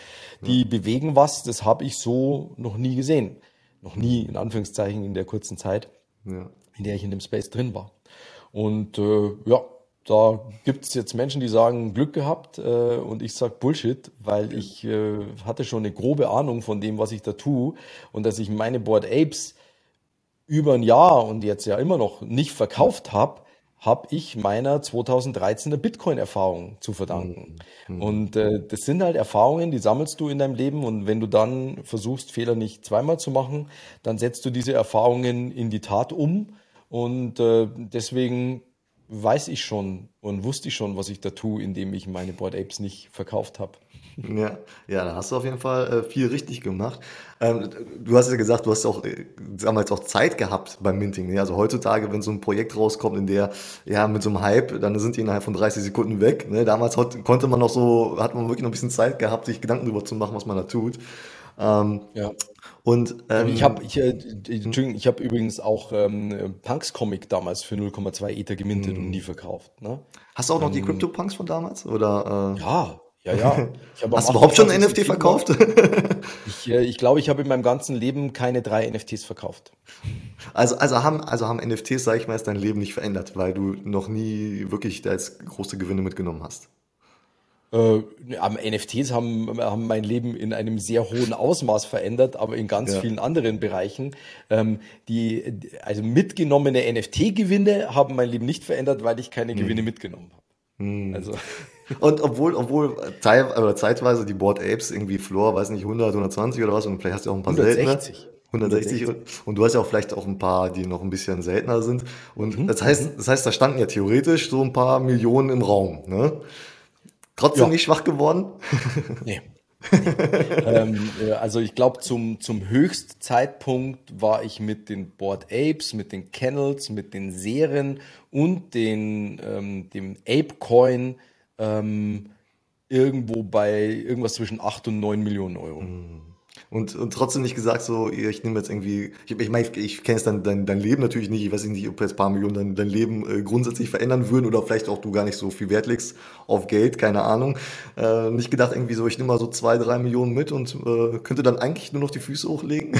[0.40, 3.36] die bewegen was, das habe ich so noch nie gesehen.
[3.80, 5.88] Noch nie, in Anführungszeichen, in der kurzen Zeit,
[6.24, 6.50] ja.
[6.76, 7.92] in der ich in dem Space drin war.
[8.52, 9.62] Und äh, ja,
[10.04, 14.52] da gibt es jetzt Menschen, die sagen, Glück gehabt äh, und ich sage Bullshit, weil
[14.52, 17.74] ich äh, hatte schon eine grobe Ahnung von dem, was ich da tue
[18.12, 19.54] und dass ich meine Board Apes
[20.46, 23.42] über ein Jahr und jetzt ja immer noch nicht verkauft habe,
[23.78, 27.56] habe ich meiner 2013er Bitcoin-Erfahrung zu verdanken.
[27.88, 27.96] Mhm.
[27.96, 28.02] mhm.
[28.02, 31.26] Und äh, das sind halt Erfahrungen, die sammelst du in deinem Leben und wenn du
[31.26, 33.68] dann versuchst, Fehler nicht zweimal zu machen,
[34.02, 36.48] dann setzt du diese Erfahrungen in die Tat um
[36.90, 38.62] und äh, deswegen
[39.08, 42.54] weiß ich schon und wusste ich schon, was ich da tue, indem ich meine Board
[42.54, 43.72] Apes nicht verkauft habe.
[44.16, 47.00] Ja, ja, da hast du auf jeden Fall äh, viel richtig gemacht.
[47.40, 47.70] Ähm,
[48.04, 49.24] du hast ja gesagt, du hast auch äh,
[49.56, 51.32] damals auch Zeit gehabt beim Minting.
[51.32, 51.40] Ne?
[51.40, 53.50] Also heutzutage, wenn so ein Projekt rauskommt, in der,
[53.86, 56.50] ja, mit so einem Hype, dann sind die innerhalb von 30 Sekunden weg.
[56.50, 56.64] Ne?
[56.64, 59.86] Damals konnte man noch so, hat man wirklich noch ein bisschen Zeit gehabt, sich Gedanken
[59.86, 60.98] darüber zu machen, was man da tut.
[61.60, 62.30] Ähm, ja.
[62.82, 64.18] Und ähm, ich habe ich, äh,
[64.48, 69.10] ich habe übrigens auch ähm, Punks Comic damals für 0,2 Ether gemintet und hm.
[69.10, 69.80] nie verkauft.
[69.82, 70.00] Ne?
[70.34, 72.56] Hast du auch noch die ähm, Crypto Punks von damals oder?
[72.56, 72.60] Äh?
[72.60, 73.68] Ja, ja, ja.
[74.12, 75.50] Hast du überhaupt schon ein NFT verkauft?
[76.46, 79.72] ich äh, ich glaube, ich habe in meinem ganzen Leben keine drei NFTs verkauft.
[80.54, 83.74] Also, also, haben, also haben NFTs, sag ich mal, dein Leben nicht verändert, weil du
[83.84, 86.70] noch nie wirklich da jetzt große Gewinne mitgenommen hast.
[87.72, 88.00] Äh,
[88.70, 93.00] NFTs haben, haben mein Leben in einem sehr hohen Ausmaß verändert, aber in ganz ja.
[93.00, 94.16] vielen anderen Bereichen.
[94.48, 99.60] Ähm, die, also mitgenommene NFT-Gewinne haben mein Leben nicht verändert, weil ich keine hm.
[99.60, 100.42] Gewinne mitgenommen habe.
[100.78, 101.14] Hm.
[101.14, 101.32] Also.
[102.00, 106.62] Und obwohl, obwohl teil, oder zeitweise die Board Apes irgendwie Floor, weiß nicht, 100, 120
[106.62, 107.84] oder was, und vielleicht hast du auch ein paar 160.
[107.84, 108.30] seltene.
[108.52, 109.04] 160.
[109.06, 109.46] 160.
[109.46, 112.04] Und du hast ja auch vielleicht auch ein paar, die noch ein bisschen seltener sind.
[112.34, 112.66] Und mhm.
[112.66, 116.02] das heißt, das heißt, da standen ja theoretisch so ein paar Millionen im Raum.
[116.06, 116.40] Ne?
[117.40, 117.70] Trotzdem ja.
[117.70, 118.46] nicht schwach geworden?
[119.24, 119.40] Nee.
[120.66, 126.12] ähm, äh, also ich glaube, zum, zum Höchstzeitpunkt war ich mit den Board Apes, mit
[126.12, 128.00] den Kennels, mit den Serien
[128.30, 131.14] und den, ähm, dem Ape Coin
[131.56, 132.26] ähm,
[132.90, 135.80] irgendwo bei irgendwas zwischen 8 und 9 Millionen Euro.
[135.80, 136.29] Mhm
[136.72, 140.04] und, und trotzdem nicht gesagt, so, ich nehme jetzt irgendwie, ich, ich meine, ich, ich
[140.04, 142.30] kenne jetzt dein, dein, dein Leben natürlich nicht, ich weiß nicht, ob jetzt ein paar
[142.30, 145.50] Millionen dein, dein Leben äh, grundsätzlich verändern würden oder vielleicht auch du gar nicht so
[145.50, 147.58] viel Wert legst auf Geld, keine Ahnung.
[147.96, 151.18] Äh, nicht gedacht, irgendwie so, ich nehme mal so zwei, drei Millionen mit und äh,
[151.18, 152.92] könnte dann eigentlich nur noch die Füße hochlegen.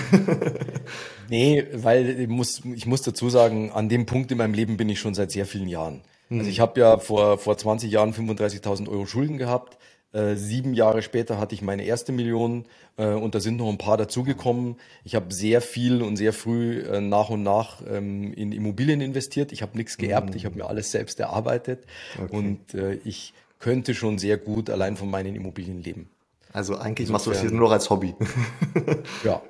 [1.29, 4.89] nee, weil ich muss, ich muss dazu sagen, an dem Punkt in meinem Leben bin
[4.89, 6.01] ich schon seit sehr vielen Jahren.
[6.29, 6.51] Also hm.
[6.51, 9.79] ich habe ja vor, vor 20 Jahren 35.000 Euro Schulden gehabt
[10.13, 12.65] äh, sieben Jahre später hatte ich meine erste Million
[12.97, 14.77] äh, und da sind noch ein paar dazugekommen.
[15.05, 19.53] Ich habe sehr viel und sehr früh äh, nach und nach ähm, in Immobilien investiert.
[19.53, 20.37] Ich habe nichts geerbt, mhm.
[20.37, 21.85] ich habe mir alles selbst erarbeitet
[22.21, 22.37] okay.
[22.37, 26.11] und äh, ich könnte schon sehr gut allein von meinen Immobilien leben.
[26.53, 28.15] Also eigentlich Insofern, machst du das hier nur noch als Hobby.
[29.25, 29.41] ja.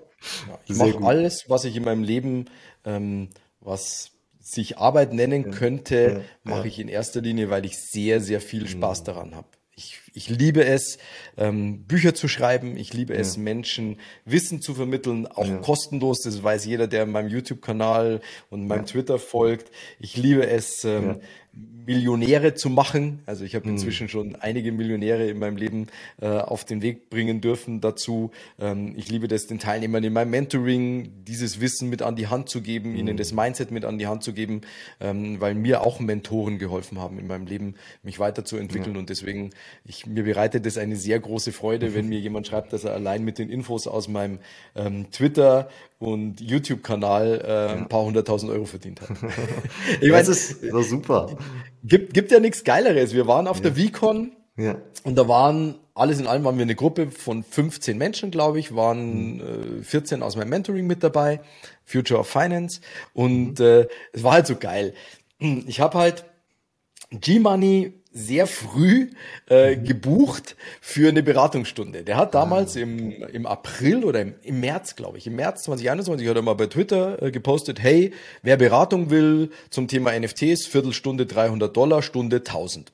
[0.49, 0.59] ja.
[0.66, 2.46] ich mache alles, was ich in meinem Leben,
[2.85, 3.29] ähm,
[3.61, 6.66] was sich Arbeit nennen könnte, ja, mache ja.
[6.66, 9.05] ich in erster Linie, weil ich sehr, sehr viel Spaß mhm.
[9.05, 9.49] daran habe.
[9.81, 10.99] Ich, ich liebe es,
[11.38, 12.77] ähm, Bücher zu schreiben.
[12.77, 13.43] Ich liebe es, ja.
[13.43, 15.57] Menschen Wissen zu vermitteln, auch ja.
[15.57, 16.21] kostenlos.
[16.21, 18.85] Das weiß jeder, der meinem YouTube-Kanal und meinem ja.
[18.85, 19.71] Twitter folgt.
[19.99, 21.21] Ich liebe es, ähm,
[21.52, 23.20] Millionäre zu machen.
[23.26, 23.74] Also ich habe mhm.
[23.74, 25.88] inzwischen schon einige Millionäre in meinem Leben
[26.20, 28.30] äh, auf den Weg bringen dürfen dazu.
[28.60, 32.48] Ähm, ich liebe das, den Teilnehmern in meinem Mentoring dieses Wissen mit an die Hand
[32.48, 32.96] zu geben, mhm.
[32.96, 34.60] ihnen das Mindset mit an die Hand zu geben,
[35.00, 38.94] ähm, weil mir auch Mentoren geholfen haben in meinem Leben, mich weiterzuentwickeln.
[38.94, 39.00] Ja.
[39.00, 39.50] Und deswegen,
[39.84, 43.24] ich, mir bereitet es eine sehr große Freude, wenn mir jemand schreibt, dass er allein
[43.24, 44.38] mit den Infos aus meinem
[44.76, 45.68] ähm, Twitter
[46.00, 49.10] und YouTube-Kanal äh, ein paar hunderttausend Euro verdient hat.
[50.00, 51.36] ich das ist doch super.
[51.84, 53.12] Gibt, gibt ja nichts Geileres.
[53.12, 53.70] Wir waren auf ja.
[53.70, 54.76] der VCon ja.
[55.04, 58.74] und da waren, alles in allem waren wir eine Gruppe von 15 Menschen, glaube ich,
[58.74, 59.80] waren mhm.
[59.80, 61.42] äh, 14 aus meinem Mentoring mit dabei,
[61.84, 62.80] Future of Finance
[63.12, 63.64] und mhm.
[63.64, 64.94] äh, es war halt so geil.
[65.38, 66.24] Ich habe halt
[67.10, 69.11] G-Money sehr früh
[69.46, 72.03] äh, gebucht für eine Beratungsstunde.
[72.03, 76.29] Der hat damals im, im April oder im, im März, glaube ich, im März 2021
[76.29, 81.27] hat er mal bei Twitter äh, gepostet, hey, wer Beratung will zum Thema NFTs, Viertelstunde
[81.27, 82.90] 300 Dollar, Stunde 1000.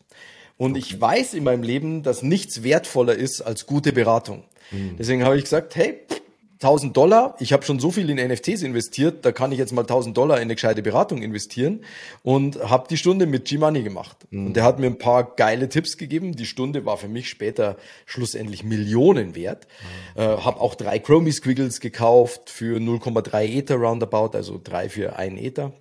[0.59, 0.81] Und okay.
[0.81, 4.45] ich weiß in meinem Leben, dass nichts wertvoller ist als gute Beratung.
[4.71, 4.97] Mhm.
[4.99, 6.01] Deswegen habe ich gesagt, hey,
[6.63, 9.83] 1000 Dollar, ich habe schon so viel in NFTs investiert, da kann ich jetzt mal
[9.83, 11.85] 1000 Dollar in eine gescheite Beratung investieren
[12.23, 14.27] und habe die Stunde mit G-Money gemacht.
[14.31, 14.47] Mhm.
[14.47, 16.33] Und der hat mir ein paar geile Tipps gegeben.
[16.33, 19.67] Die Stunde war für mich später schlussendlich Millionen wert.
[20.17, 20.23] Mhm.
[20.23, 25.37] Äh, habe auch drei Chromie Squiggles gekauft für 0,3 Ether roundabout, also drei für einen
[25.37, 25.73] Ether.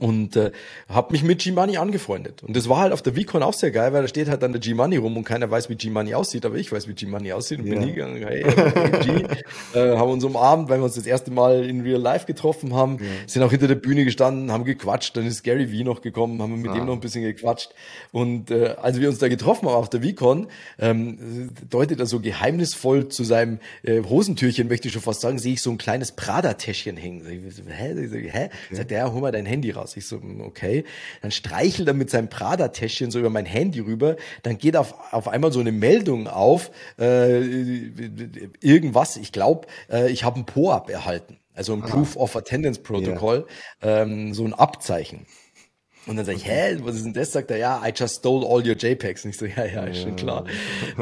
[0.00, 0.50] Und äh,
[0.88, 2.42] habe mich mit G-Money angefreundet.
[2.42, 4.52] Und das war halt auf der VCon auch sehr geil, weil da steht halt dann
[4.52, 7.58] der G-Money rum und keiner weiß, wie G-Money aussieht, aber ich weiß, wie G-Money aussieht
[7.58, 7.74] und yeah.
[7.74, 8.44] bin hingegangen, hey,
[9.02, 12.72] G, äh, haben uns umarmt, weil wir uns das erste Mal in Real Life getroffen
[12.72, 13.10] haben, yeah.
[13.26, 16.52] sind auch hinter der Bühne gestanden, haben gequatscht, dann ist Gary Vee noch gekommen, haben
[16.52, 16.74] wir mit ah.
[16.76, 17.74] dem noch ein bisschen gequatscht.
[18.10, 20.46] Und äh, als wir uns da getroffen haben auf der VCon,
[20.78, 25.52] ähm, deutet er so geheimnisvoll zu seinem äh, Hosentürchen, möchte ich schon fast sagen, sehe
[25.52, 27.26] ich so ein kleines Prada-Täschchen hängen.
[27.68, 27.94] Hä?
[28.30, 28.50] Hä?
[28.70, 29.96] Sagt er, ja, hol mal dein Handy raus.
[29.96, 30.84] Ich so, hm, okay.
[31.22, 34.16] Dann streichelt er mit seinem Prada-Täschchen so über mein Handy rüber.
[34.42, 37.40] Dann geht auf, auf einmal so eine Meldung auf, äh,
[38.60, 39.16] irgendwas.
[39.16, 41.38] Ich glaube, äh, ich habe ein POAP erhalten.
[41.54, 43.46] Also ein Proof of Attendance Protocol,
[43.82, 44.02] yeah.
[44.02, 45.24] ähm, so ein Abzeichen.
[46.06, 47.32] Und dann sage ich, hä, was ist denn das?
[47.32, 49.24] Sagt er, ja, I just stole all your JPEGs.
[49.24, 50.44] Und ich so, ja, ja, ist schon klar.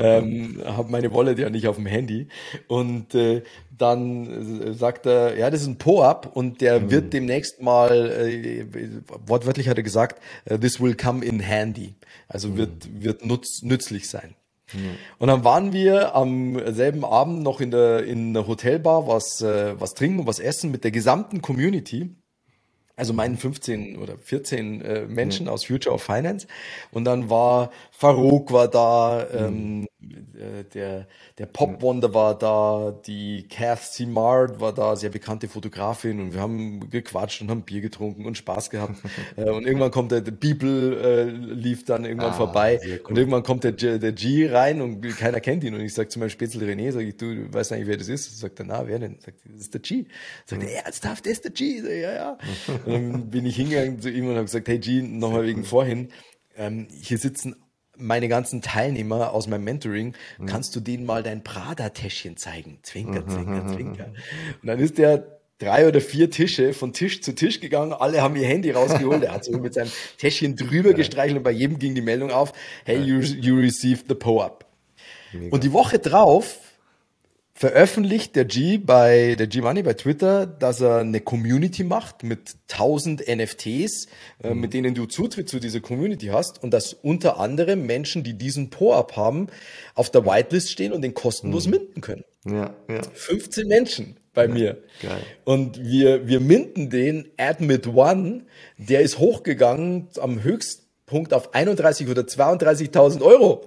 [0.01, 2.29] ähm, habe meine Wallet ja nicht auf dem Handy.
[2.69, 3.43] Und äh,
[3.77, 6.91] dann äh, sagt er, ja, das ist ein Po-Up und der mhm.
[6.91, 8.65] wird demnächst mal, äh,
[9.27, 11.95] wortwörtlich hat er gesagt, uh, this will come in handy.
[12.29, 12.57] Also mhm.
[12.59, 14.35] wird, wird nutz, nützlich sein.
[15.19, 19.79] Und dann waren wir am selben Abend noch in der, in der Hotelbar was, äh,
[19.79, 22.11] was trinken und was essen mit der gesamten Community
[23.03, 25.53] also meinen 15 oder 14 äh, Menschen mhm.
[25.53, 26.47] aus Future of Finance.
[26.93, 31.07] Und dann war Farouk war da, ähm, äh, der,
[31.39, 36.41] der Pop Wonder war da, die Kath Simard war da, sehr bekannte Fotografin und wir
[36.41, 38.97] haben gequatscht und haben Bier getrunken und Spaß gehabt.
[39.37, 43.01] äh, und irgendwann kommt der, der People äh, lief dann irgendwann ah, vorbei cool.
[43.11, 46.19] und irgendwann kommt der, der G rein und keiner kennt ihn und ich sag zu
[46.19, 48.41] meinem Spätzle René, sag ich, du, weißt eigentlich, wer das ist?
[48.41, 49.19] Sagt er, na, wer denn?
[49.21, 50.07] Sagt, das ist der G.
[50.45, 51.81] Sagt er, ernsthaft, das ist der G?
[51.81, 52.39] Sag, ja, ja.
[52.93, 56.09] Dann bin ich hingegangen zu ihm und habe gesagt, hey G, nochmal wegen vorhin,
[56.57, 57.57] ähm, hier sitzen
[57.97, 60.47] meine ganzen Teilnehmer aus meinem Mentoring, mhm.
[60.47, 62.79] kannst du denen mal dein Prada-Täschchen zeigen?
[62.83, 63.69] Zwinker, zwinker, mhm.
[63.69, 64.07] zwinker.
[64.61, 67.93] Und dann ist der drei oder vier Tische von Tisch zu Tisch gegangen.
[67.93, 69.23] Alle haben ihr Handy rausgeholt.
[69.23, 72.53] Er hat so mit seinem Täschchen drüber gestreichelt und bei jedem ging die Meldung auf,
[72.85, 74.67] hey, you, you received the PO-Up.
[75.51, 76.59] Und die Woche drauf
[77.55, 83.25] veröffentlicht der G bei der G-Money bei Twitter, dass er eine Community macht mit 1000
[83.29, 84.09] NFTs,
[84.43, 84.61] äh, mhm.
[84.61, 88.71] mit denen du Zutritt zu dieser Community hast und dass unter anderem Menschen, die diesen
[88.71, 89.49] Po-Up haben,
[89.95, 91.73] auf der Whitelist stehen und den kostenlos mhm.
[91.73, 92.25] minden können.
[92.45, 93.03] Ja, ja.
[93.13, 94.83] 15 Menschen bei ja, mir.
[95.01, 95.23] Geil.
[95.45, 98.47] Und wir, wir minden den Admit One,
[98.79, 100.82] der ist hochgegangen am höchsten
[101.13, 103.67] Punkt auf 31 oder 32.000 Euro.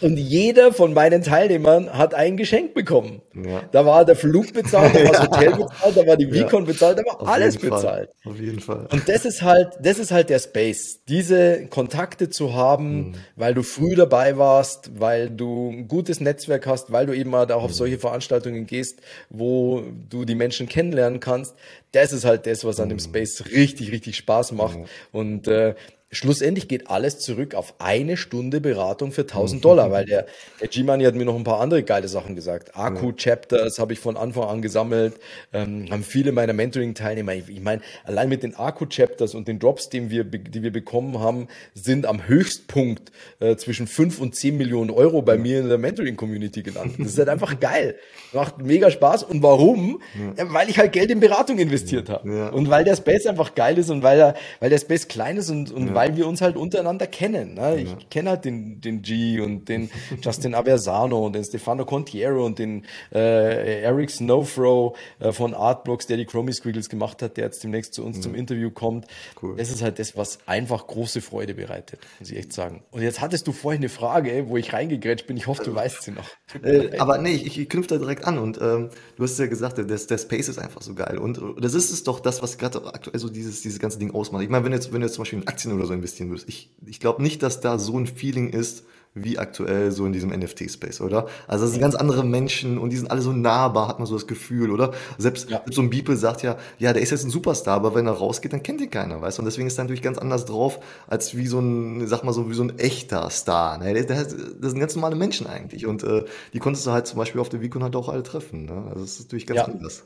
[0.00, 3.22] Und jeder von meinen Teilnehmern hat ein Geschenk bekommen.
[3.34, 3.62] Ja.
[3.70, 6.72] Da war der Flug bezahlt, da war das Hotel bezahlt, da war die Vicon ja.
[6.72, 8.10] bezahlt, da war auf alles bezahlt.
[8.24, 8.32] Fall.
[8.32, 8.88] Auf jeden Fall.
[8.90, 11.04] Und das ist halt, das ist halt der Space.
[11.06, 13.14] Diese Kontakte zu haben, mhm.
[13.36, 17.50] weil du früh dabei warst, weil du ein gutes Netzwerk hast, weil du eben mal
[17.52, 17.74] auch auf mhm.
[17.74, 21.54] solche Veranstaltungen gehst, wo du die Menschen kennenlernen kannst.
[21.92, 23.02] Das ist halt das, was an dem mhm.
[23.02, 24.78] Space richtig, richtig Spaß macht.
[25.12, 25.74] Und äh,
[26.10, 30.24] Schlussendlich geht alles zurück auf eine Stunde Beratung für 1000 Dollar, weil der,
[30.58, 32.74] der G-Money hat mir noch ein paar andere geile Sachen gesagt.
[32.74, 35.20] Akku-Chapters habe ich von Anfang an gesammelt,
[35.52, 37.34] ähm, haben viele meiner Mentoring-Teilnehmer.
[37.34, 41.18] Ich, ich meine, allein mit den Akku-Chapters und den Drops, den wir, die wir bekommen
[41.18, 45.76] haben, sind am Höchstpunkt äh, zwischen 5 und 10 Millionen Euro bei mir in der
[45.76, 47.00] Mentoring-Community gelandet.
[47.00, 47.96] Das ist halt einfach geil.
[48.32, 49.24] Macht mega Spaß.
[49.24, 50.00] Und warum?
[50.38, 50.50] Ja.
[50.54, 52.32] weil ich halt Geld in Beratung investiert habe.
[52.32, 52.48] Ja.
[52.48, 55.50] Und weil der Space einfach geil ist und weil, er, weil der Space klein ist
[55.50, 57.54] und, und weil wir uns halt untereinander kennen.
[57.54, 57.80] Ne?
[57.80, 57.98] Ich ja.
[58.10, 59.90] kenne halt den, den G und den
[60.22, 66.16] Justin Aversano und den Stefano Contiero und den äh, Eric Snowfro äh, von Artblocks, der
[66.16, 69.06] die Chromie Squiggles gemacht hat, der jetzt demnächst zu uns zum Interview kommt.
[69.42, 69.56] Cool.
[69.56, 72.82] Das ist halt das, was einfach große Freude bereitet, muss ich echt sagen.
[72.90, 75.36] Und jetzt hattest du vorhin eine Frage, wo ich reingegrätscht bin.
[75.36, 76.28] Ich hoffe, du weißt sie noch.
[76.62, 79.78] Äh, aber nee, ich, ich knüpfe da direkt an und ähm, du hast ja gesagt,
[79.78, 81.18] der, der Space ist einfach so geil.
[81.18, 84.42] Und das ist es doch das, was gerade aktuell so dieses, dieses ganze Ding ausmacht.
[84.42, 86.48] Ich meine, wenn jetzt, wenn du jetzt zum Beispiel in Aktien oder so investieren würdest.
[86.48, 90.30] Ich, ich glaube nicht, dass da so ein Feeling ist, wie aktuell so in diesem
[90.30, 91.26] NFT-Space, oder?
[91.46, 94.14] Also das sind ganz andere Menschen und die sind alle so nahbar, hat man so
[94.14, 94.92] das Gefühl, oder?
[95.16, 95.58] Selbst, ja.
[95.58, 98.12] selbst so ein Beeple sagt ja, ja, der ist jetzt ein Superstar, aber wenn er
[98.12, 99.42] rausgeht, dann kennt ihn keiner, weißt du?
[99.42, 102.48] Und deswegen ist er natürlich ganz anders drauf, als wie so ein, sag mal so,
[102.50, 103.78] wie so ein echter Star.
[103.78, 103.94] Ne?
[104.04, 104.28] Das,
[104.60, 107.48] das sind ganz normale Menschen eigentlich und äh, die konntest du halt zum Beispiel auf
[107.48, 108.84] der Vicon halt auch alle treffen, ne?
[108.88, 109.64] Also das ist natürlich ganz ja.
[109.64, 110.04] anders.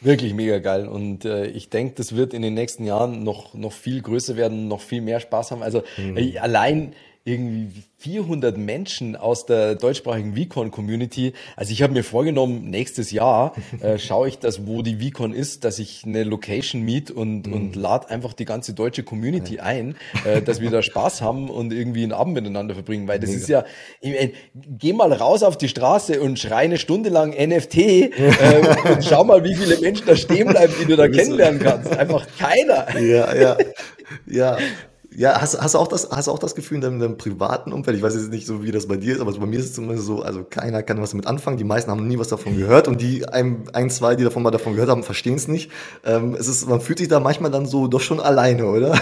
[0.00, 0.86] Wirklich mega geil.
[0.86, 4.68] Und äh, ich denke, das wird in den nächsten Jahren noch, noch viel größer werden,
[4.68, 5.62] noch viel mehr Spaß haben.
[5.62, 6.16] Also mhm.
[6.16, 6.92] äh, allein
[7.26, 11.32] irgendwie 400 Menschen aus der deutschsprachigen VCon-Community.
[11.56, 15.64] Also ich habe mir vorgenommen, nächstes Jahr äh, schaue ich das, wo die VCon ist,
[15.64, 17.52] dass ich eine Location meet und, mm.
[17.52, 21.72] und lade einfach die ganze deutsche Community ein, äh, dass wir da Spaß haben und
[21.72, 23.08] irgendwie einen Abend miteinander verbringen.
[23.08, 23.40] Weil das Mega.
[23.40, 23.64] ist ja,
[24.00, 24.32] ich mein,
[24.78, 28.12] geh mal raus auf die Straße und schrei eine Stunde lang NFT äh,
[28.92, 31.90] und schau mal, wie viele Menschen da stehen bleiben, die du da kennenlernen kannst.
[31.90, 32.96] Einfach keiner.
[33.00, 33.56] Ja, ja.
[34.26, 34.58] Ja,
[35.16, 37.72] ja, hast, hast, du auch das, hast du auch das Gefühl in deinem, deinem, privaten
[37.72, 37.96] Umfeld?
[37.96, 39.72] Ich weiß jetzt nicht so, wie das bei dir ist, aber bei mir ist es
[39.72, 41.56] zumindest so, also keiner kann was damit anfangen.
[41.56, 44.50] Die meisten haben nie was davon gehört und die ein, ein zwei, die davon mal
[44.50, 45.70] davon gehört haben, verstehen es nicht.
[46.04, 48.94] Ähm, es ist, man fühlt sich da manchmal dann so doch schon alleine, oder?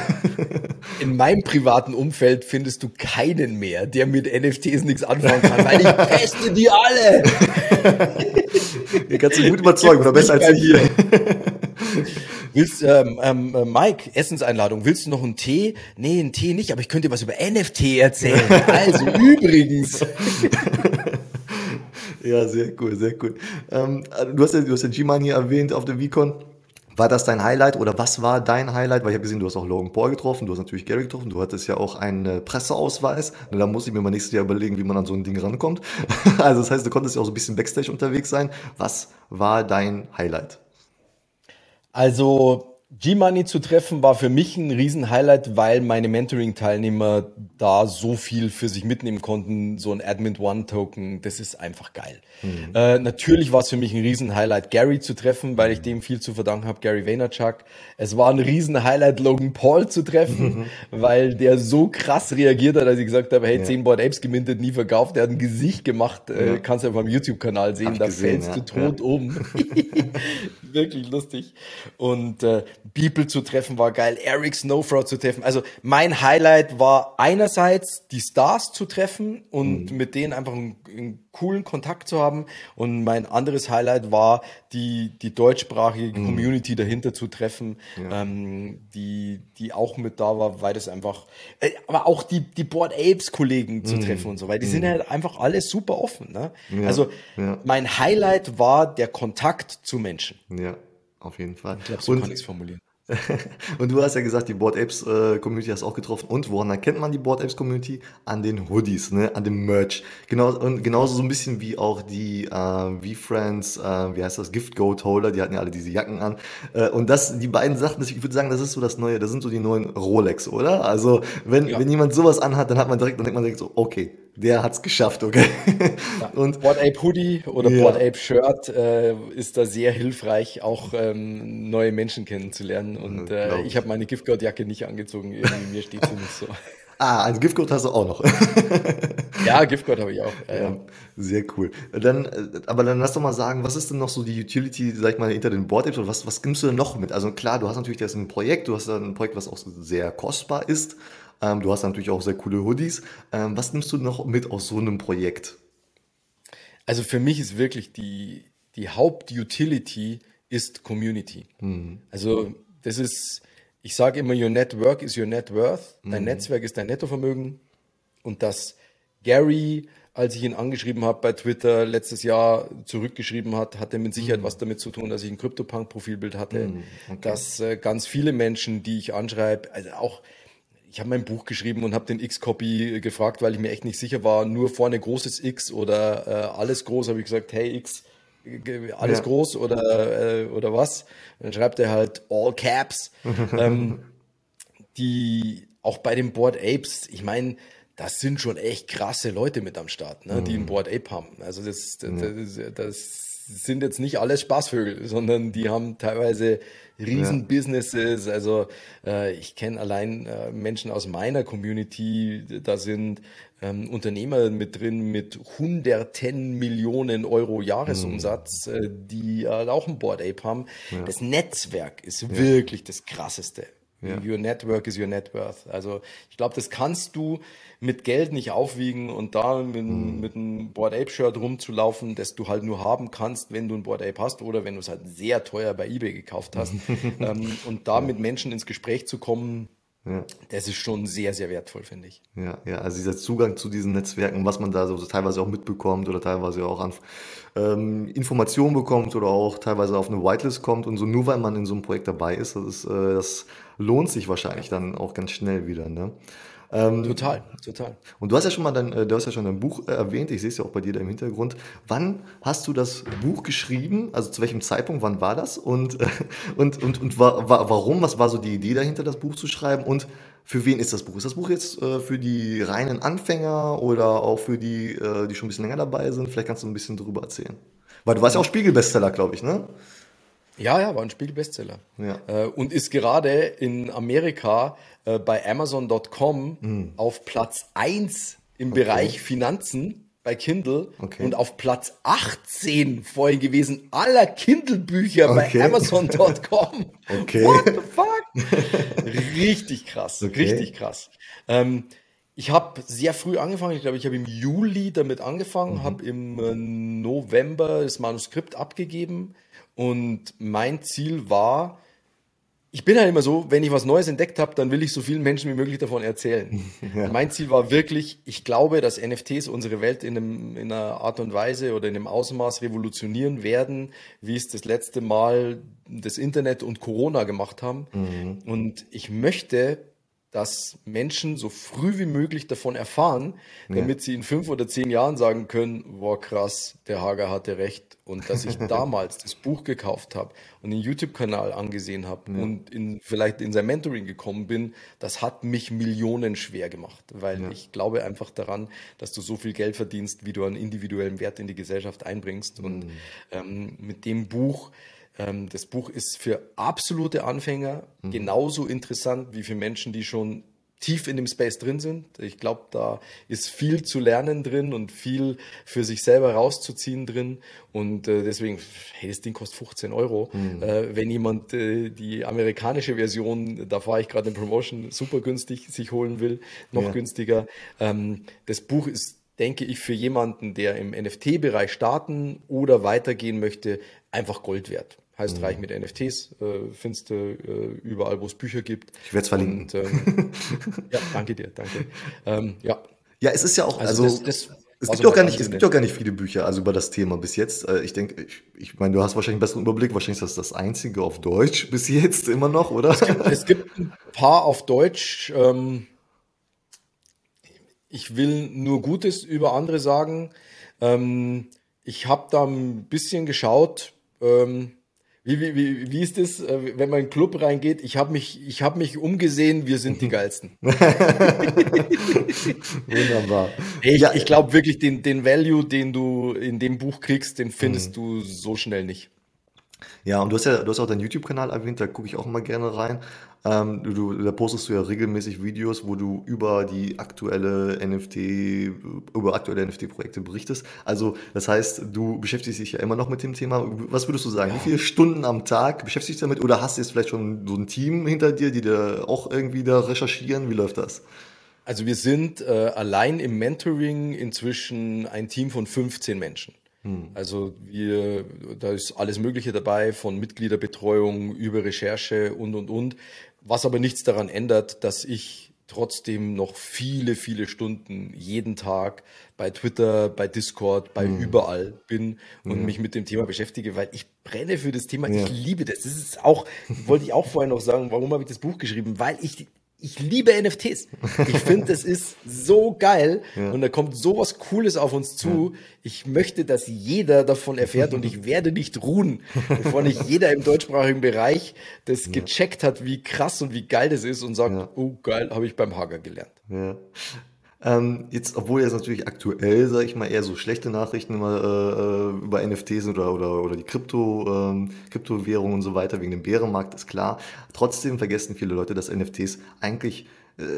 [1.00, 5.80] In meinem privaten Umfeld findest du keinen mehr, der mit NFTs nichts anfangen kann, weil
[5.80, 7.24] ich teste die alle.
[9.08, 10.78] Ihr kannst du gut überzeugen, oder besser als hier.
[12.54, 15.74] Willst, ähm, ähm, äh, Mike, Essenseinladung, willst du noch einen Tee?
[15.96, 18.40] Nee, einen Tee nicht, aber ich könnte dir was über NFT erzählen.
[18.66, 20.00] Also, übrigens.
[22.22, 23.34] ja, sehr cool, sehr cool.
[23.70, 26.34] Ähm, du hast ja, du hast ja G-Money erwähnt auf der VCon.
[26.96, 29.02] War das dein Highlight oder was war dein Highlight?
[29.02, 31.30] Weil ich habe gesehen, du hast auch Logan Paul getroffen, du hast natürlich Gary getroffen,
[31.30, 33.32] du hattest ja auch einen Presseausweis.
[33.50, 35.80] Da muss ich mir mal nächstes Jahr überlegen, wie man an so ein Ding rankommt.
[36.38, 38.50] Also das heißt, du konntest ja auch so ein bisschen Backstage unterwegs sein.
[38.76, 40.58] Was war dein Highlight?
[41.94, 48.50] Also G-Money zu treffen war für mich ein Riesenhighlight, weil meine Mentoring-Teilnehmer da so viel
[48.50, 49.78] für sich mitnehmen konnten.
[49.78, 52.20] So ein Admin One-Token, das ist einfach geil.
[52.42, 52.70] Mhm.
[52.74, 56.20] Äh, natürlich war es für mich ein Riesenhighlight, Gary zu treffen, weil ich dem viel
[56.20, 57.58] zu verdanken habe, Gary Vaynerchuk.
[57.96, 60.66] Es war ein Riesenhighlight, Logan Paul zu treffen, mhm.
[60.90, 63.64] weil der so krass reagiert hat, als ich gesagt habe, hey, ja.
[63.64, 65.16] 10 Board Apes gemintet, nie verkauft.
[65.16, 66.54] Der hat ein Gesicht gemacht, äh, ja.
[66.54, 68.62] äh, kannst du auf meinem YouTube-Kanal sehen, da gesehen, fällst ja.
[68.62, 69.34] du tot um.
[70.62, 71.54] Wirklich lustig.
[71.96, 72.64] Und äh,
[72.94, 75.44] People zu treffen war geil, Eric Snowfraud zu treffen.
[75.44, 79.96] Also mein Highlight war einerseits die Stars zu treffen und mhm.
[79.96, 82.46] mit denen einfach einen, einen, coolen Kontakt zu haben.
[82.76, 84.42] Und mein anderes Highlight war
[84.72, 86.26] die, die deutschsprachige mhm.
[86.26, 88.22] Community dahinter zu treffen, ja.
[88.22, 91.26] ähm, die, die auch mit da war, weil das einfach,
[91.60, 94.00] äh, aber auch die, die Board Apes Kollegen zu mhm.
[94.00, 94.88] treffen und so, weil die sind mhm.
[94.88, 96.32] halt einfach alle super offen.
[96.32, 96.50] Ne?
[96.70, 96.86] Ja.
[96.86, 97.10] Also
[97.64, 100.38] mein Highlight war der Kontakt zu Menschen.
[100.50, 100.76] Ja.
[101.24, 101.78] Auf jeden Fall.
[101.78, 102.80] Ich glaube, so und, kann ich es formulieren.
[103.78, 106.26] und du hast ja gesagt, die Board Apes äh, Community hast auch getroffen.
[106.28, 108.00] Und woran erkennt man die Board Apes Community?
[108.24, 109.30] An den Hoodies, ne?
[109.34, 110.02] an dem Merch.
[110.28, 114.52] Genau, und genauso so ein bisschen wie auch die äh, V-Friends, äh, wie heißt das,
[114.52, 116.36] Gift Goat Holder, die hatten ja alle diese Jacken an.
[116.72, 119.30] Äh, und das, die beiden Sachen, ich würde sagen, das ist so das neue, das
[119.30, 120.86] sind so die neuen Rolex, oder?
[120.86, 121.78] Also, wenn, ja.
[121.78, 124.62] wenn jemand sowas anhat, dann hat man direkt, dann denkt man direkt so, okay, der
[124.62, 125.46] hat's geschafft, okay.
[126.34, 127.82] Und Board Ape Hoodie oder ja.
[127.82, 132.96] Board Ape Shirt äh, ist da sehr hilfreich, auch ähm, neue Menschen kennenzulernen.
[132.96, 136.46] Und äh, ich habe meine Giftgurt-Jacke nicht angezogen, irgendwie mir steht sie nicht so.
[136.98, 138.24] Ah, also Giftgurt hast du auch noch.
[139.46, 140.32] ja, Giftgurt habe ich auch.
[140.48, 140.76] Ja, ja,
[141.16, 141.70] sehr cool.
[141.92, 144.92] Dann, äh, aber dann lass doch mal sagen, was ist denn noch so die Utility,
[144.92, 147.10] sag ich mal, hinter den Board Apes oder was, was nimmst du denn noch mit?
[147.10, 149.58] Also klar, du hast natürlich das ein Projekt, du hast da ein Projekt, was auch
[149.58, 150.96] sehr kostbar ist.
[151.40, 153.02] Ähm, du hast natürlich auch sehr coole Hoodies.
[153.32, 155.56] Ähm, was nimmst du noch mit aus so einem Projekt?
[156.86, 158.44] Also für mich ist wirklich die,
[158.76, 161.46] die Hauptutility ist Community.
[161.60, 162.02] Mhm.
[162.10, 163.42] Also das ist,
[163.82, 165.98] ich sage immer, your network is your net worth.
[166.04, 166.26] Dein mhm.
[166.26, 167.60] Netzwerk ist dein Nettovermögen.
[168.22, 168.76] Und dass
[169.22, 174.40] Gary, als ich ihn angeschrieben habe bei Twitter letztes Jahr zurückgeschrieben hat, hatte mit Sicherheit
[174.40, 174.44] mhm.
[174.44, 176.68] was damit zu tun, dass ich ein CryptoPunk-Profilbild hatte.
[176.68, 176.82] Mhm.
[177.08, 177.18] Okay.
[177.22, 180.22] Dass äh, ganz viele Menschen, die ich anschreibe, also auch
[180.94, 183.98] ich habe mein Buch geschrieben und habe den X-Copy gefragt, weil ich mir echt nicht
[183.98, 188.04] sicher war, nur vorne großes X oder äh, alles groß, habe ich gesagt, hey X,
[188.96, 189.24] alles ja.
[189.24, 191.04] groß oder, äh, oder was?
[191.40, 193.10] dann schreibt er halt All Caps.
[193.58, 194.04] ähm,
[194.96, 197.56] die auch bei den Board Apes, ich meine,
[197.96, 200.44] das sind schon echt krasse Leute mit am Start, ne, mhm.
[200.44, 201.42] die ein Board Ape haben.
[201.42, 206.60] Also das, das, das, das sind jetzt nicht alles Spaßvögel, sondern die haben teilweise
[206.98, 208.28] Riesen-Businesses.
[208.28, 208.66] Also
[209.06, 213.20] äh, ich kenne allein äh, Menschen aus meiner Community, da sind
[213.60, 218.74] ähm, Unternehmer mit drin mit hunderten Millionen Euro Jahresumsatz, mhm.
[218.74, 220.66] äh, die äh, auch ein Board Ape haben.
[220.90, 221.02] Ja.
[221.02, 222.36] Das Netzwerk ist ja.
[222.36, 223.66] wirklich das Krasseste.
[224.04, 224.20] Ja.
[224.24, 225.66] Your network is your net worth.
[225.68, 226.00] Also
[226.30, 227.40] ich glaube, das kannst du
[227.80, 230.20] mit Geld nicht aufwiegen und da mit, mhm.
[230.20, 233.82] mit einem Board Ape Shirt rumzulaufen, das du halt nur haben kannst, wenn du ein
[233.82, 236.74] Board Ape hast oder wenn du es halt sehr teuer bei eBay gekauft hast.
[237.20, 239.68] ähm, und da mit Menschen ins Gespräch zu kommen,
[240.06, 240.24] ja.
[240.50, 242.20] Das ist schon sehr, sehr wertvoll, finde ich.
[242.36, 246.08] Ja, ja, also dieser Zugang zu diesen Netzwerken, was man da so teilweise auch mitbekommt
[246.08, 246.92] oder teilweise auch an
[247.56, 251.56] ähm, Informationen bekommt oder auch teilweise auf eine Whitelist kommt und so, nur weil man
[251.56, 253.46] in so einem Projekt dabei ist, das, ist, äh, das
[253.78, 255.88] lohnt sich wahrscheinlich dann auch ganz schnell wieder.
[255.88, 256.12] Ne?
[256.72, 257.96] Ähm, total, total.
[258.18, 259.92] Und du hast ja schon mal dein, äh, du hast ja schon dein Buch äh,
[259.92, 261.56] erwähnt, ich sehe es ja auch bei dir da im Hintergrund.
[261.86, 264.10] Wann hast du das Buch geschrieben?
[264.12, 265.58] Also zu welchem Zeitpunkt, wann war das?
[265.58, 266.06] Und, äh,
[266.56, 268.02] und, und, und wa wa warum?
[268.02, 269.84] Was war so die Idee dahinter, das Buch zu schreiben?
[269.84, 270.06] Und
[270.44, 271.16] für wen ist das Buch?
[271.16, 275.34] Ist das Buch jetzt äh, für die reinen Anfänger oder auch für die, äh, die
[275.34, 276.28] schon ein bisschen länger dabei sind?
[276.28, 277.56] Vielleicht kannst du ein bisschen darüber erzählen.
[278.04, 279.66] Weil du warst ja auch Spiegelbestseller, glaube ich, ne?
[280.56, 281.78] Ja, ja, war ein Spiegel-Bestseller.
[281.98, 282.20] Ja.
[282.26, 286.92] Äh, und ist gerade in Amerika äh, bei Amazon.com mhm.
[286.96, 288.84] auf Platz 1 im okay.
[288.84, 291.22] Bereich Finanzen bei Kindle okay.
[291.22, 295.58] und auf Platz 18 vorhin gewesen aller Kindle-Bücher okay.
[295.58, 296.86] bei Amazon.com.
[297.20, 297.44] Okay.
[297.44, 298.24] What the fuck?
[299.36, 301.10] richtig krass, richtig krass.
[301.48, 301.84] Ähm,
[302.34, 303.76] ich habe sehr früh angefangen.
[303.76, 305.82] Ich glaube, ich habe im Juli damit angefangen, mhm.
[305.82, 309.34] habe im äh, November das Manuskript abgegeben
[309.74, 311.78] und mein Ziel war,
[312.74, 315.00] ich bin halt immer so, wenn ich was Neues entdeckt habe, dann will ich so
[315.00, 316.60] vielen Menschen wie möglich davon erzählen.
[316.94, 317.08] Ja.
[317.08, 321.18] Mein Ziel war wirklich, ich glaube, dass NFTs unsere Welt in, einem, in einer Art
[321.18, 326.62] und Weise oder in einem Ausmaß revolutionieren werden, wie es das letzte Mal das Internet
[326.62, 327.86] und Corona gemacht haben.
[327.92, 328.38] Mhm.
[328.46, 329.78] Und ich möchte
[330.34, 333.34] dass Menschen so früh wie möglich davon erfahren,
[333.68, 334.04] damit ja.
[334.04, 337.98] sie in fünf oder zehn Jahren sagen können, wow krass, der Hager hatte recht.
[338.04, 342.42] Und dass ich damals das Buch gekauft habe und den YouTube-Kanal angesehen habe ja.
[342.42, 347.40] und in, vielleicht in sein Mentoring gekommen bin, das hat mich Millionen schwer gemacht, weil
[347.40, 347.50] ja.
[347.50, 348.68] ich glaube einfach daran,
[348.98, 352.58] dass du so viel Geld verdienst, wie du an individuellem Wert in die Gesellschaft einbringst.
[352.58, 352.64] Mhm.
[352.64, 352.86] Und
[353.30, 354.72] ähm, mit dem Buch
[355.18, 358.10] ähm, das Buch ist für absolute Anfänger mhm.
[358.10, 360.44] genauso interessant wie für Menschen, die schon
[360.80, 362.18] tief in dem Space drin sind.
[362.18, 367.38] Ich glaube, da ist viel zu lernen drin und viel für sich selber rauszuziehen drin.
[367.72, 368.58] Und äh, deswegen,
[368.92, 370.28] hey, das Ding kostet 15 Euro.
[370.34, 370.62] Mhm.
[370.62, 375.68] Äh, wenn jemand äh, die amerikanische Version, da fahre ich gerade in Promotion, super günstig
[375.68, 376.40] sich holen will,
[376.70, 376.90] noch ja.
[376.90, 377.46] günstiger.
[377.80, 383.80] Ähm, das Buch ist denke ich, für jemanden, der im NFT-Bereich starten oder weitergehen möchte,
[384.12, 384.96] einfach Gold wert.
[385.16, 385.44] Heißt mhm.
[385.44, 388.90] reich mit NFTs, äh, findest du äh, überall, wo es Bücher gibt.
[389.04, 389.60] Ich werde es verlinken.
[389.62, 390.30] Und, ähm,
[390.90, 391.86] ja, danke dir, danke.
[392.26, 392.82] Ähm, ja.
[393.20, 395.50] ja, es ist ja auch, also, also das, das es gibt, auch gar nicht, es
[395.50, 397.68] gibt auch gar nicht viele Bücher also über das Thema bis jetzt.
[397.68, 399.94] Äh, ich denke, ich, ich meine, du hast wahrscheinlich einen besseren Überblick.
[399.94, 402.90] Wahrscheinlich ist das das einzige auf Deutsch bis jetzt immer noch, oder?
[402.90, 405.32] Es gibt, es gibt ein paar auf Deutsch.
[405.34, 405.86] Ähm,
[407.88, 410.30] ich will nur Gutes über andere sagen.
[410.80, 411.48] Ähm,
[411.84, 413.92] ich habe da ein bisschen geschaut.
[414.20, 414.72] Ähm,
[415.26, 417.82] wie, wie, wie, wie ist das, äh, wenn man in einen Club reingeht?
[417.82, 420.50] Ich habe mich, ich hab mich umgesehen, wir sind die geilsten.
[422.86, 423.48] Wunderbar.
[423.80, 427.50] Ich, ja, ich glaube wirklich, den, den Value, den du in dem Buch kriegst, den
[427.50, 427.94] findest mhm.
[427.94, 429.08] du so schnell nicht.
[430.04, 432.26] Ja, und du hast ja, du hast auch deinen YouTube-Kanal erwähnt, da gucke ich auch
[432.26, 433.00] mal gerne rein.
[433.46, 438.16] Ähm, du, du, da postest du ja regelmäßig Videos, wo du über die aktuelle NFT,
[439.14, 440.64] über aktuelle NFT-Projekte berichtest.
[440.86, 443.62] Also, das heißt, du beschäftigst dich ja immer noch mit dem Thema.
[443.90, 444.54] Was würdest du sagen?
[444.54, 446.42] Wie viele Stunden am Tag beschäftigst du dich damit?
[446.42, 449.62] Oder hast du jetzt vielleicht schon so ein Team hinter dir, die da auch irgendwie
[449.62, 450.48] da recherchieren?
[450.48, 451.02] Wie läuft das?
[451.66, 456.54] Also, wir sind äh, allein im Mentoring inzwischen ein Team von 15 Menschen.
[456.84, 457.08] Hm.
[457.14, 458.26] Also wir,
[458.58, 462.96] da ist alles Mögliche dabei, von Mitgliederbetreuung über Recherche und, und, und.
[463.44, 469.02] Was aber nichts daran ändert, dass ich trotzdem noch viele, viele Stunden jeden Tag
[469.36, 471.20] bei Twitter, bei Discord, bei mhm.
[471.20, 472.66] überall bin und mhm.
[472.66, 475.08] mich mit dem Thema beschäftige, weil ich brenne für das Thema.
[475.08, 475.24] Ja.
[475.24, 475.80] Ich liebe das.
[475.82, 476.46] Das ist auch,
[476.86, 478.98] wollte ich auch vorher noch sagen, warum habe ich das Buch geschrieben?
[478.98, 479.46] Weil ich
[479.78, 480.88] ich liebe NFTs.
[481.28, 483.50] Ich finde, das ist so geil ja.
[483.50, 485.52] und da kommt sowas Cooles auf uns zu.
[485.52, 485.60] Ja.
[485.82, 490.42] Ich möchte, dass jeder davon erfährt und ich werde nicht ruhen, bevor nicht jeder im
[490.42, 491.54] deutschsprachigen Bereich
[491.84, 492.12] das ja.
[492.12, 495.56] gecheckt hat, wie krass und wie geil das ist und sagt, oh geil, habe ich
[495.56, 496.32] beim Hager gelernt.
[497.64, 502.24] Ähm, jetzt, obwohl jetzt natürlich aktuell, sage ich mal, eher so schlechte Nachrichten immer äh,
[502.24, 506.74] über NFTs oder, oder, oder die Krypto, ähm, Kryptowährungen und so weiter wegen dem Bärenmarkt
[506.74, 507.18] ist klar.
[507.54, 510.08] Trotzdem vergessen viele Leute, dass NFTs eigentlich äh,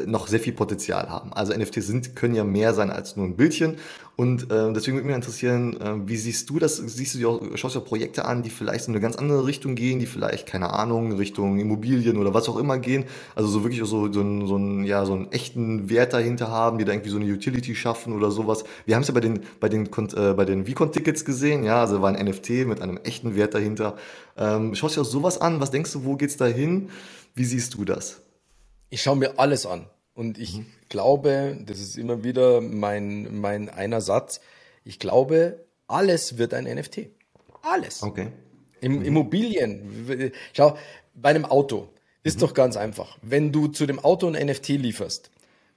[0.07, 1.31] noch sehr viel Potenzial haben.
[1.33, 3.75] Also NFTs sind, können ja mehr sein als nur ein Bildchen.
[4.15, 6.77] Und äh, deswegen würde mich interessieren, äh, wie siehst du das?
[6.77, 9.45] Siehst du dir auch, schaust du auch Projekte an, die vielleicht in eine ganz andere
[9.45, 13.05] Richtung gehen, die vielleicht, keine Ahnung, Richtung Immobilien oder was auch immer gehen?
[13.35, 16.79] Also so wirklich so, so, einen, so, einen, ja, so einen echten Wert dahinter haben,
[16.79, 18.63] die da irgendwie so eine Utility schaffen oder sowas.
[18.87, 22.01] Wir haben es ja bei den, bei den, äh, bei den Vicon-Tickets gesehen, ja, also
[22.01, 23.95] war ein NFT mit einem echten Wert dahinter.
[24.35, 25.61] Ähm, schaust du dir auch sowas an?
[25.61, 26.89] Was denkst du, wo geht's da hin?
[27.35, 28.23] Wie siehst du das?
[28.89, 29.87] Ich schaue mir alles an.
[30.13, 30.65] Und ich mhm.
[30.89, 34.41] glaube, das ist immer wieder mein, mein einer Satz,
[34.83, 37.09] ich glaube, alles wird ein NFT.
[37.61, 38.01] Alles.
[38.01, 38.29] Okay.
[38.81, 39.05] Im, mhm.
[39.05, 40.31] Immobilien.
[40.53, 40.77] Schau,
[41.13, 41.89] bei einem Auto
[42.23, 42.41] ist mhm.
[42.41, 43.17] doch ganz einfach.
[43.21, 45.29] Wenn du zu dem Auto ein NFT lieferst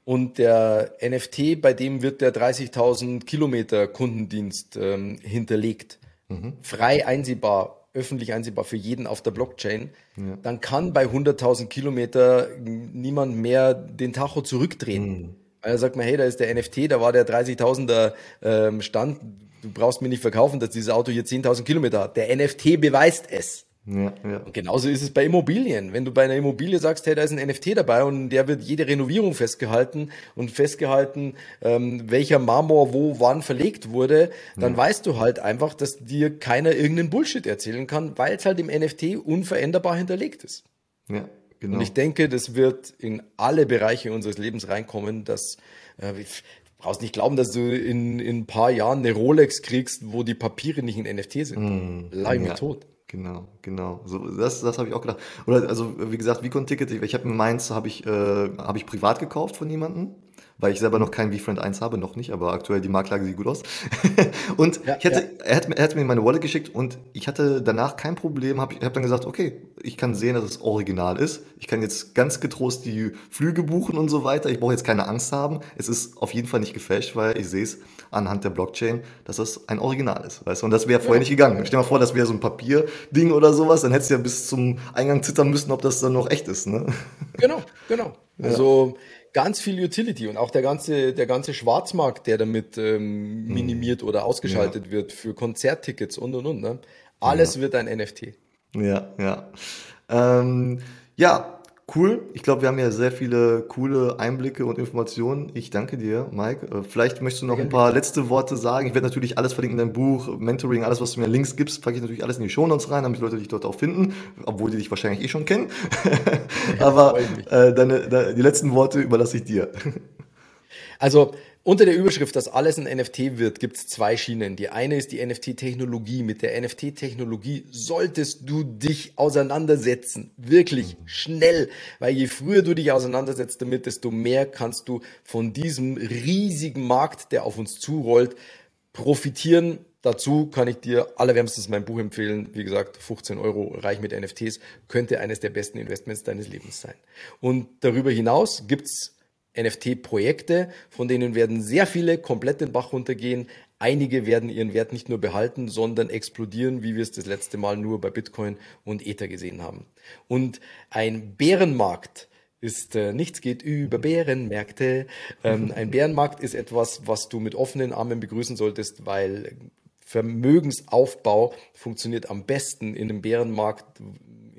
[0.04, 5.98] und der NFT, bei dem wird der 30.000 Kilometer Kundendienst ähm, hinterlegt,
[6.28, 6.54] mhm.
[6.62, 10.38] frei einsehbar öffentlich einsehbar für jeden auf der Blockchain, ja.
[10.42, 15.08] dann kann bei 100.000 Kilometer niemand mehr den Tacho zurückdrehen.
[15.08, 15.36] Mhm.
[15.62, 18.12] Weil er sagt man, hey, da ist der NFT, da war der 30.000er
[18.42, 19.20] ähm, Stand,
[19.62, 22.16] du brauchst mir nicht verkaufen, dass dieses Auto hier 10.000 Kilometer hat.
[22.16, 23.66] Der NFT beweist es.
[23.86, 24.36] Ja, ja.
[24.38, 25.92] Und genauso ist es bei Immobilien.
[25.92, 28.62] Wenn du bei einer Immobilie sagst, hey, da ist ein NFT dabei und der wird
[28.62, 34.78] jede Renovierung festgehalten und festgehalten, ähm, welcher Marmor wo wann verlegt wurde, dann ja.
[34.78, 38.66] weißt du halt einfach, dass dir keiner irgendeinen Bullshit erzählen kann, weil es halt im
[38.66, 40.64] NFT unveränderbar hinterlegt ist.
[41.08, 41.26] Ja,
[41.58, 41.76] genau.
[41.76, 45.56] Und ich denke, das wird in alle Bereiche unseres Lebens reinkommen, dass
[45.96, 46.12] äh,
[46.80, 50.34] brauchst nicht glauben, dass du in, in ein paar Jahren eine Rolex kriegst, wo die
[50.34, 51.58] Papiere nicht in NFT sind.
[51.58, 52.54] Mm, Leih mir ja.
[52.54, 52.86] tot.
[53.10, 54.00] Genau, genau.
[54.04, 55.18] So, das das habe ich auch gedacht.
[55.46, 58.10] Oder also, wie gesagt, Vicon-Ticket, ich ich habe mir meins habe ich, äh,
[58.56, 60.14] habe ich privat gekauft von jemandem
[60.60, 63.36] weil ich selber noch kein VFriend 1 habe, noch nicht, aber aktuell die Marktlage sieht
[63.36, 63.62] gut aus.
[64.56, 65.44] und ja, ich hätte, ja.
[65.44, 68.76] er, hat, er hat mir meine Wallet geschickt und ich hatte danach kein Problem, habe
[68.84, 71.42] hab dann gesagt, okay, ich kann sehen, dass es original ist.
[71.58, 74.50] Ich kann jetzt ganz getrost die Flüge buchen und so weiter.
[74.50, 75.60] Ich brauche jetzt keine Angst haben.
[75.76, 77.78] Es ist auf jeden Fall nicht gefälscht, weil ich sehe es
[78.10, 80.44] anhand der Blockchain, dass das ein Original ist.
[80.44, 80.66] Weißt du?
[80.66, 81.20] Und das wäre vorher ja.
[81.20, 81.58] nicht gegangen.
[81.64, 84.20] Stell dir mal vor, das wäre so ein Papierding oder sowas, dann hättest du ja
[84.20, 86.66] bis zum Eingang zittern müssen, ob das dann noch echt ist.
[86.66, 86.86] Ne?
[87.38, 88.12] Genau, genau.
[88.42, 88.96] Also
[89.32, 93.54] ganz viel Utility und auch der ganze, der ganze Schwarzmarkt, der damit ähm, mhm.
[93.54, 94.92] minimiert oder ausgeschaltet ja.
[94.92, 96.60] wird für Konzerttickets und und und.
[96.60, 96.78] Ne?
[97.20, 97.60] Alles ja.
[97.60, 98.34] wird ein NFT.
[98.74, 99.52] Ja, ja.
[100.08, 100.80] Ähm,
[101.16, 101.59] ja,
[101.92, 102.22] Cool.
[102.34, 105.50] Ich glaube, wir haben ja sehr viele coole Einblicke und Informationen.
[105.54, 106.66] Ich danke dir, Mike.
[106.66, 108.86] Äh, vielleicht möchtest du noch ein paar letzte Worte sagen.
[108.86, 111.82] Ich werde natürlich alles verlinken in deinem Buch, Mentoring, alles, was du mir Links gibst,
[111.82, 114.14] packe ich natürlich alles in die Shownotes rein, damit die Leute dich dort auch finden,
[114.46, 115.66] obwohl die dich wahrscheinlich eh schon kennen.
[116.78, 119.70] Aber äh, deine, deine, die letzten Worte überlasse ich dir.
[121.00, 121.32] Also
[121.62, 124.56] unter der Überschrift, dass alles ein NFT wird, gibt es zwei Schienen.
[124.56, 126.22] Die eine ist die NFT-Technologie.
[126.22, 130.30] Mit der NFT-Technologie solltest du dich auseinandersetzen.
[130.38, 131.68] Wirklich schnell.
[131.98, 137.30] Weil je früher du dich auseinandersetzt damit, desto mehr kannst du von diesem riesigen Markt,
[137.30, 138.36] der auf uns zurollt,
[138.94, 139.80] profitieren.
[140.00, 142.48] Dazu kann ich dir allerwärmstens mein Buch empfehlen.
[142.54, 146.94] Wie gesagt, 15 Euro reich mit NFTs könnte eines der besten Investments deines Lebens sein.
[147.40, 149.14] Und darüber hinaus gibt's
[149.56, 153.48] NFT-Projekte, von denen werden sehr viele komplett den Bach runtergehen.
[153.78, 157.76] Einige werden ihren Wert nicht nur behalten, sondern explodieren, wie wir es das letzte Mal
[157.76, 159.86] nur bei Bitcoin und Ether gesehen haben.
[160.28, 162.28] Und ein Bärenmarkt
[162.60, 165.06] ist äh, nichts geht über Bärenmärkte.
[165.42, 169.56] Ähm, ein Bärenmarkt ist etwas, was du mit offenen Armen begrüßen solltest, weil
[170.00, 174.00] Vermögensaufbau funktioniert am besten in einem Bärenmarkt,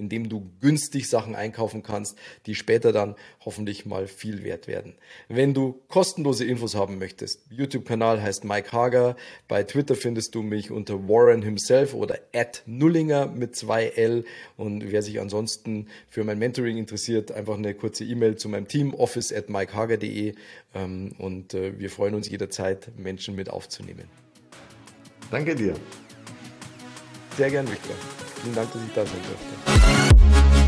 [0.01, 4.95] indem du günstig Sachen einkaufen kannst, die später dann hoffentlich mal viel wert werden.
[5.29, 9.15] Wenn du kostenlose Infos haben möchtest, YouTube-Kanal heißt Mike Hager,
[9.47, 14.25] bei Twitter findest du mich unter Warren himself oder at Nullinger mit zwei L
[14.57, 18.93] und wer sich ansonsten für mein Mentoring interessiert, einfach eine kurze E-Mail zu meinem Team,
[18.93, 20.33] office at mikehager.de
[20.73, 24.05] ähm, und äh, wir freuen uns jederzeit, Menschen mit aufzunehmen.
[25.29, 25.75] Danke dir.
[27.37, 27.95] Sehr gern, Victor.
[28.41, 30.60] Vielen Dank, dass ich da sein durfte.